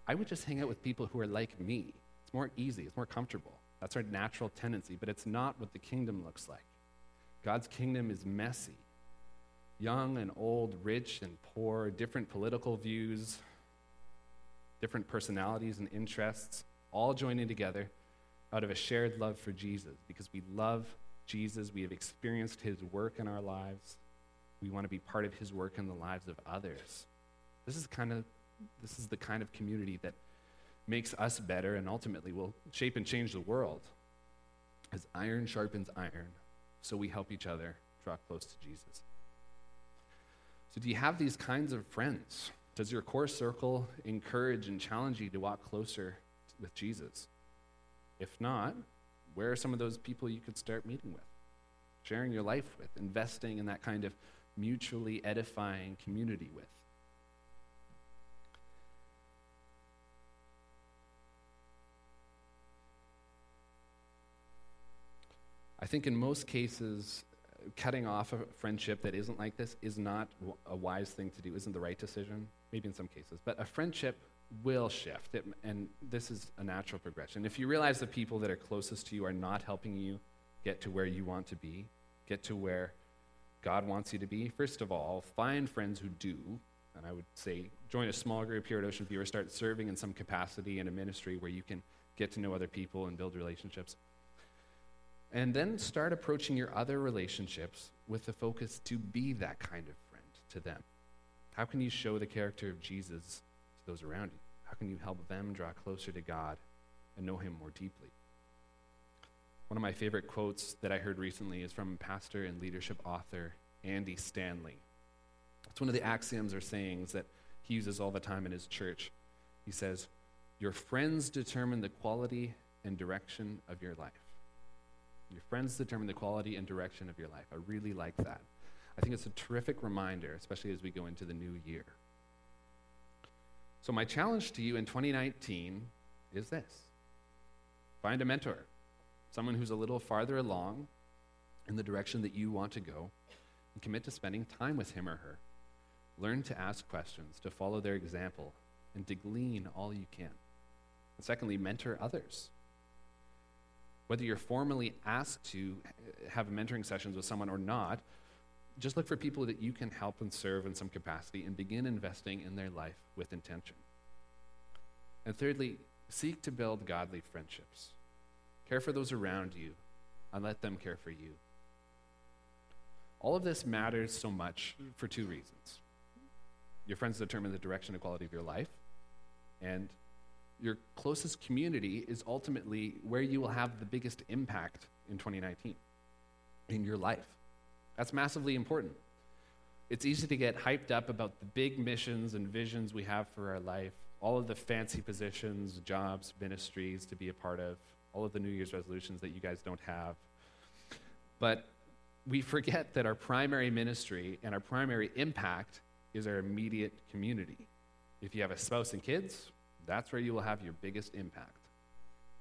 I 0.08 0.14
would 0.14 0.28
just 0.28 0.46
hang 0.46 0.62
out 0.62 0.68
with 0.68 0.84
people 0.84 1.08
who 1.08 1.20
are 1.20 1.28
like 1.28 1.60
me. 1.60 1.94
It's 2.24 2.34
more 2.34 2.52
easy, 2.56 2.84
it's 2.84 2.96
more 2.96 3.08
comfortable. 3.08 3.60
That's 3.82 3.96
our 3.96 4.04
natural 4.04 4.50
tendency, 4.50 4.96
but 4.96 5.10
it's 5.10 5.26
not 5.26 5.60
what 5.60 5.74
the 5.74 5.80
kingdom 5.80 6.24
looks 6.24 6.48
like. 6.48 6.66
God's 7.44 7.68
kingdom 7.68 8.12
is 8.12 8.26
messy. 8.26 8.78
Young 9.80 10.18
and 10.18 10.32
old, 10.36 10.76
rich 10.84 11.22
and 11.22 11.38
poor, 11.42 11.90
different 11.90 12.30
political 12.30 12.76
views, 12.76 13.38
different 14.82 15.08
personalities 15.08 15.80
and 15.80 15.88
interests, 15.94 16.64
all 16.92 17.14
joining 17.14 17.48
together 17.48 17.90
out 18.52 18.64
of 18.64 18.70
a 18.70 18.76
shared 18.76 19.20
love 19.20 19.40
for 19.40 19.52
Jesus 19.52 19.98
because 20.08 20.30
we 20.34 20.42
love 20.54 20.86
Jesus. 21.26 21.74
We 21.74 21.82
have 21.84 21.92
experienced 21.92 22.62
his 22.62 22.84
work 22.84 23.20
in 23.20 23.28
our 23.28 23.42
lives. 23.42 23.98
We 24.62 24.70
want 24.70 24.86
to 24.86 24.90
be 24.90 25.00
part 25.00 25.26
of 25.26 25.34
his 25.36 25.54
work 25.54 25.78
in 25.78 25.88
the 25.88 25.94
lives 25.94 26.28
of 26.28 26.40
others. 26.46 27.06
This 27.66 27.78
is 27.78 27.88
kind 27.88 28.12
of 28.12 28.26
this 28.82 29.00
is 29.00 29.08
the 29.08 29.16
kind 29.16 29.42
of 29.42 29.52
community 29.54 29.98
that 30.02 30.14
makes 30.86 31.14
us 31.14 31.40
better 31.40 31.76
and 31.76 31.88
ultimately 31.88 32.34
will 32.34 32.54
shape 32.72 32.98
and 32.98 33.06
change 33.06 33.32
the 33.32 33.40
world. 33.40 33.82
As 34.92 35.08
iron 35.14 35.46
sharpens 35.46 35.90
iron, 35.96 36.34
so 36.82 36.98
we 36.98 37.08
help 37.08 37.32
each 37.32 37.46
other 37.46 37.78
draw 38.04 38.18
close 38.28 38.46
to 38.46 38.60
Jesus. 38.60 39.04
So, 40.72 40.82
do 40.82 40.90
you 40.90 40.96
have 40.96 41.18
these 41.18 41.36
kinds 41.36 41.74
of 41.74 41.86
friends? 41.88 42.52
Does 42.76 42.92
your 42.92 43.02
core 43.02 43.28
circle 43.28 43.88
encourage 44.06 44.68
and 44.68 44.80
challenge 44.80 45.20
you 45.20 45.30
to 45.32 45.40
walk 45.40 45.68
closer 45.68 46.18
with 46.60 46.74
Jesus? 46.76 47.28
If 48.20 48.40
not, 48.40 48.76
where 49.34 49.52
are 49.52 49.56
some 49.56 49.74
of 49.74 49.80
those 49.80 49.98
people 49.98 50.30
you 50.30 50.40
could 50.40 50.58
start 50.58 50.86
meeting 50.86 51.12
with, 51.12 51.24
sharing 52.04 52.32
your 52.32 52.44
life 52.44 52.78
with, 52.78 52.90
investing 52.98 53.58
in 53.58 53.66
that 53.66 53.82
kind 53.82 54.06
of 54.06 54.14
mutually 54.56 55.24
edifying 55.26 55.98
community 56.04 56.50
with? 56.54 56.68
I 65.80 65.86
think 65.86 66.06
in 66.06 66.16
most 66.16 66.46
cases, 66.46 67.24
cutting 67.76 68.08
off 68.08 68.34
a 68.34 68.40
friendship 68.58 69.02
that 69.04 69.14
isn't 69.16 69.40
like 69.40 69.58
this 69.58 69.76
is 69.82 69.98
not 69.98 70.30
a 70.66 70.76
wise 70.76 71.10
thing 71.12 71.30
to 71.32 71.42
do, 71.42 71.56
isn't 71.56 71.74
the 71.74 71.80
right 71.80 71.98
decision 71.98 72.48
maybe 72.72 72.88
in 72.88 72.94
some 72.94 73.08
cases. 73.08 73.40
But 73.44 73.60
a 73.60 73.66
friendship 73.66 74.18
will 74.64 74.90
shift, 74.90 75.36
it, 75.36 75.46
and 75.64 75.88
this 76.02 76.32
is 76.32 76.52
a 76.58 76.64
natural 76.64 77.00
progression. 77.00 77.46
If 77.46 77.60
you 77.60 77.68
realize 77.68 78.00
the 78.00 78.08
people 78.08 78.40
that 78.40 78.50
are 78.50 78.56
closest 78.56 79.08
to 79.08 79.16
you 79.16 79.26
are 79.26 79.34
not 79.34 79.62
helping 79.62 79.98
you 79.98 80.20
get 80.64 80.82
to 80.82 80.92
where 80.92 81.06
you 81.06 81.24
want 81.24 81.48
to 81.48 81.56
be, 81.56 81.88
get 82.28 82.44
to 82.44 82.56
where 82.56 82.94
God 83.62 83.88
wants 83.88 84.14
you 84.14 84.20
to 84.20 84.28
be, 84.28 84.50
first 84.50 84.82
of 84.82 84.92
all, 84.92 85.24
find 85.36 85.70
friends 85.70 86.00
who 86.00 86.08
do. 86.08 86.60
And 86.96 87.06
I 87.06 87.12
would 87.12 87.26
say 87.34 87.70
join 87.90 88.08
a 88.08 88.14
small 88.14 88.44
group 88.44 88.68
here 88.68 88.80
at 88.80 88.86
Ocean 88.86 89.06
View 89.06 89.22
or 89.22 89.26
start 89.26 89.52
serving 89.52 89.88
in 89.88 89.96
some 89.96 90.14
capacity 90.14 90.80
in 90.80 90.88
a 90.88 90.92
ministry 90.92 91.38
where 91.38 91.52
you 91.52 91.64
can 91.64 91.82
get 92.18 92.32
to 92.34 92.40
know 92.40 92.54
other 92.54 92.68
people 92.68 93.08
and 93.08 93.18
build 93.18 93.36
relationships. 93.36 93.96
And 95.32 95.54
then 95.54 95.78
start 95.78 96.12
approaching 96.12 96.58
your 96.58 96.76
other 96.76 97.00
relationships 97.00 97.92
with 98.08 98.26
the 98.26 98.34
focus 98.34 98.80
to 98.86 98.98
be 98.98 99.34
that 99.34 99.60
kind 99.60 99.88
of 99.88 99.96
friend 100.10 100.26
to 100.52 100.60
them. 100.60 100.84
How 101.52 101.66
can 101.66 101.82
you 101.82 101.90
show 101.90 102.18
the 102.18 102.26
character 102.26 102.70
of 102.70 102.80
Jesus 102.80 103.42
to 103.80 103.86
those 103.86 104.02
around 104.02 104.32
you? 104.34 104.40
How 104.64 104.74
can 104.74 104.90
you 104.90 104.98
help 105.04 105.28
them 105.28 105.54
draw 105.54 105.72
closer 105.72 106.12
to 106.12 106.22
God 106.22 106.58
and 107.18 107.26
know 107.26 107.38
Him 107.38 107.56
more 107.60 107.72
deeply? 107.72 108.10
One 109.68 109.78
of 109.78 109.82
my 109.84 109.92
favorite 109.92 110.28
quotes 110.28 110.74
that 110.82 110.92
I 110.92 110.98
heard 110.98 111.20
recently 111.20 111.62
is 111.62 111.72
from 111.72 111.98
pastor 111.98 112.46
and 112.46 112.60
leadership 112.60 113.00
author 113.06 113.54
Andy 113.84 114.16
Stanley. 114.16 114.78
It's 115.70 115.80
one 115.80 115.90
of 115.90 115.94
the 115.94 116.04
axioms 116.04 116.54
or 116.54 116.62
sayings 116.62 117.12
that 117.12 117.28
he 117.62 117.76
uses 117.76 118.00
all 118.00 118.10
the 118.10 118.20
time 118.20 118.46
in 118.48 118.52
his 118.52 118.66
church. 118.66 119.12
He 119.66 119.72
says, 119.72 120.08
Your 120.58 120.72
friends 120.72 121.30
determine 121.30 121.82
the 121.82 121.90
quality 121.90 122.56
and 122.84 122.98
direction 122.98 123.62
of 123.68 123.82
your 123.82 123.94
life. 123.94 124.29
Your 125.32 125.42
friends 125.50 125.78
determine 125.78 126.08
the 126.08 126.14
quality 126.14 126.56
and 126.56 126.66
direction 126.66 127.10
of 127.10 127.20
your 127.20 127.28
life. 127.28 127.46
I 127.52 127.58
really 127.68 127.94
like 127.94 128.18
that. 128.18 128.42
I 128.98 129.02
think 129.02 129.14
it's 129.14 129.26
a 129.26 129.32
terrific 129.32 129.84
reminder, 129.84 130.36
especially 130.38 130.72
as 130.72 130.84
we 130.84 130.92
go 130.92 131.06
into 131.06 131.24
the 131.24 131.34
new 131.34 131.60
year. 131.66 131.86
So, 133.82 133.94
my 133.94 134.04
challenge 134.04 134.52
to 134.54 134.62
you 134.62 134.76
in 134.76 134.86
2019 134.86 135.84
is 136.34 136.50
this 136.50 136.88
find 138.02 138.22
a 138.22 138.26
mentor, 138.26 138.66
someone 139.32 139.56
who's 139.56 139.70
a 139.70 139.76
little 139.76 140.00
farther 140.00 140.38
along 140.38 140.88
in 141.68 141.76
the 141.76 141.84
direction 141.84 142.22
that 142.24 142.34
you 142.34 142.52
want 142.52 142.72
to 142.74 142.80
go, 142.80 143.12
and 143.74 143.82
commit 143.82 144.04
to 144.04 144.12
spending 144.12 144.46
time 144.46 144.76
with 144.76 144.92
him 144.92 145.08
or 145.08 145.18
her. 145.18 145.38
Learn 146.18 146.44
to 146.44 146.60
ask 146.60 146.88
questions, 146.90 147.40
to 147.40 147.52
follow 147.52 147.80
their 147.80 147.96
example, 147.96 148.54
and 148.96 149.08
to 149.08 149.16
glean 149.16 149.70
all 149.76 149.94
you 149.94 150.06
can. 150.12 150.32
And 151.18 151.26
secondly, 151.26 151.58
mentor 151.58 151.98
others. 152.02 152.50
Whether 154.10 154.24
you're 154.24 154.38
formally 154.38 154.96
asked 155.06 155.44
to 155.52 155.78
have 156.30 156.50
mentoring 156.50 156.84
sessions 156.84 157.16
with 157.16 157.26
someone 157.26 157.48
or 157.48 157.60
not, 157.60 158.00
just 158.80 158.98
look 158.98 159.06
for 159.06 159.16
people 159.16 159.46
that 159.46 159.62
you 159.62 159.72
can 159.72 159.92
help 159.92 160.20
and 160.20 160.34
serve 160.34 160.66
in 160.66 160.74
some 160.74 160.90
capacity 160.90 161.44
and 161.46 161.56
begin 161.56 161.86
investing 161.86 162.42
in 162.42 162.56
their 162.56 162.72
life 162.72 162.98
with 163.16 163.32
intention. 163.34 163.76
And 165.28 165.38
thirdly, 165.38 165.78
seek 166.08 166.42
to 166.42 166.52
build 166.52 166.88
godly 166.88 167.22
friendships. 167.32 167.90
Care 168.68 168.82
for 168.82 168.92
those 168.92 169.12
around 169.12 169.54
you 169.54 169.74
and 170.34 170.44
let 170.44 170.64
them 170.64 170.76
care 170.76 170.98
for 170.98 171.12
you. 171.12 171.36
All 173.20 173.36
of 173.36 173.44
this 173.44 173.64
matters 173.64 174.18
so 174.18 174.32
much 174.32 174.76
for 174.96 175.08
two 175.08 175.28
reasons. 175.28 175.82
Your 176.88 176.98
friends 176.98 177.20
determine 177.20 177.52
the 177.52 177.60
direction 177.60 177.94
and 177.94 178.02
quality 178.02 178.26
of 178.26 178.34
your 178.34 178.42
life, 178.42 178.70
and 179.62 179.90
your 180.62 180.78
closest 180.96 181.42
community 181.42 182.06
is 182.08 182.24
ultimately 182.28 182.96
where 183.04 183.22
you 183.22 183.42
will 183.42 183.50
have 183.50 183.80
the 183.80 183.86
biggest 183.86 184.24
impact 184.30 184.88
in 185.10 185.18
2019 185.18 185.76
in 186.70 186.84
your 186.84 186.98
life. 186.98 187.26
That's 187.98 188.14
massively 188.14 188.56
important. 188.56 188.94
It's 189.90 190.06
easy 190.06 190.28
to 190.28 190.38
get 190.38 190.58
hyped 190.58 190.92
up 190.92 191.10
about 191.10 191.40
the 191.40 191.46
big 191.46 191.80
missions 191.80 192.36
and 192.36 192.48
visions 192.48 192.94
we 192.94 193.04
have 193.04 193.28
for 193.30 193.52
our 193.52 193.60
life, 193.60 193.94
all 194.22 194.38
of 194.38 194.48
the 194.48 194.56
fancy 194.56 195.02
positions, 195.02 195.80
jobs, 195.80 196.34
ministries 196.40 197.06
to 197.08 197.16
be 197.16 197.30
a 197.30 197.34
part 197.34 197.60
of, 197.60 197.78
all 198.14 198.24
of 198.24 198.34
the 198.34 198.40
New 198.40 198.50
Year's 198.50 198.74
resolutions 198.74 199.22
that 199.22 199.30
you 199.30 199.40
guys 199.40 199.62
don't 199.64 199.80
have. 199.86 200.16
But 201.40 201.66
we 202.28 202.42
forget 202.42 202.94
that 202.94 203.06
our 203.06 203.16
primary 203.16 203.72
ministry 203.72 204.38
and 204.44 204.54
our 204.54 204.60
primary 204.60 205.10
impact 205.16 205.82
is 206.14 206.28
our 206.28 206.38
immediate 206.38 206.94
community. 207.10 207.68
If 208.22 208.36
you 208.36 208.42
have 208.42 208.52
a 208.52 208.58
spouse 208.58 208.94
and 208.94 209.02
kids, 209.02 209.50
that's 209.90 210.12
where 210.12 210.22
you 210.22 210.34
will 210.34 210.42
have 210.42 210.62
your 210.62 210.74
biggest 210.74 211.16
impact. 211.16 211.58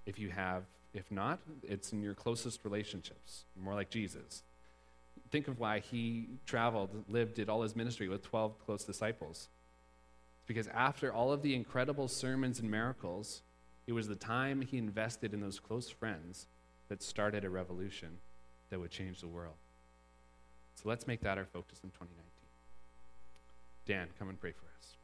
If 0.05 0.19
you 0.19 0.29
have, 0.29 0.65
if 0.93 1.11
not, 1.11 1.41
it's 1.63 1.93
in 1.93 2.03
your 2.03 2.15
closest 2.15 2.61
relationships, 2.63 3.45
more 3.57 3.75
like 3.75 3.89
Jesus. 3.89 4.43
Think 5.31 5.49
of 5.49 5.59
why 5.59 5.79
he 5.79 6.29
traveled, 6.45 6.91
lived, 7.09 7.35
did 7.35 7.49
all 7.49 7.63
his 7.63 7.75
ministry 7.75 8.09
with 8.09 8.23
12 8.23 8.59
close 8.65 8.85
disciples. 8.85 9.49
Because 10.47 10.69
after 10.69 11.11
all 11.11 11.33
of 11.33 11.41
the 11.41 11.55
incredible 11.55 12.07
sermons 12.07 12.61
and 12.61 12.71
miracles, 12.71 13.43
it 13.87 13.93
was 13.93 14.09
the 14.09 14.15
time 14.15 14.61
he 14.61 14.77
invested 14.77 15.33
in 15.33 15.41
those 15.41 15.59
close 15.59 15.89
friends 15.89 16.47
that 16.89 17.03
started 17.03 17.45
a 17.45 17.51
revolution 17.51 18.19
that 18.69 18.79
would 18.79 18.91
change 18.91 19.21
the 19.21 19.29
world. 19.29 19.57
So 20.75 20.89
let's 20.89 21.07
make 21.07 21.23
that 21.23 21.39
our 21.39 21.47
focus 21.47 21.81
in 21.83 21.91
2019. 21.91 22.29
Dan, 23.87 24.09
come 24.19 24.29
and 24.29 24.39
pray 24.39 24.53
for 24.53 24.67
us. 24.79 24.98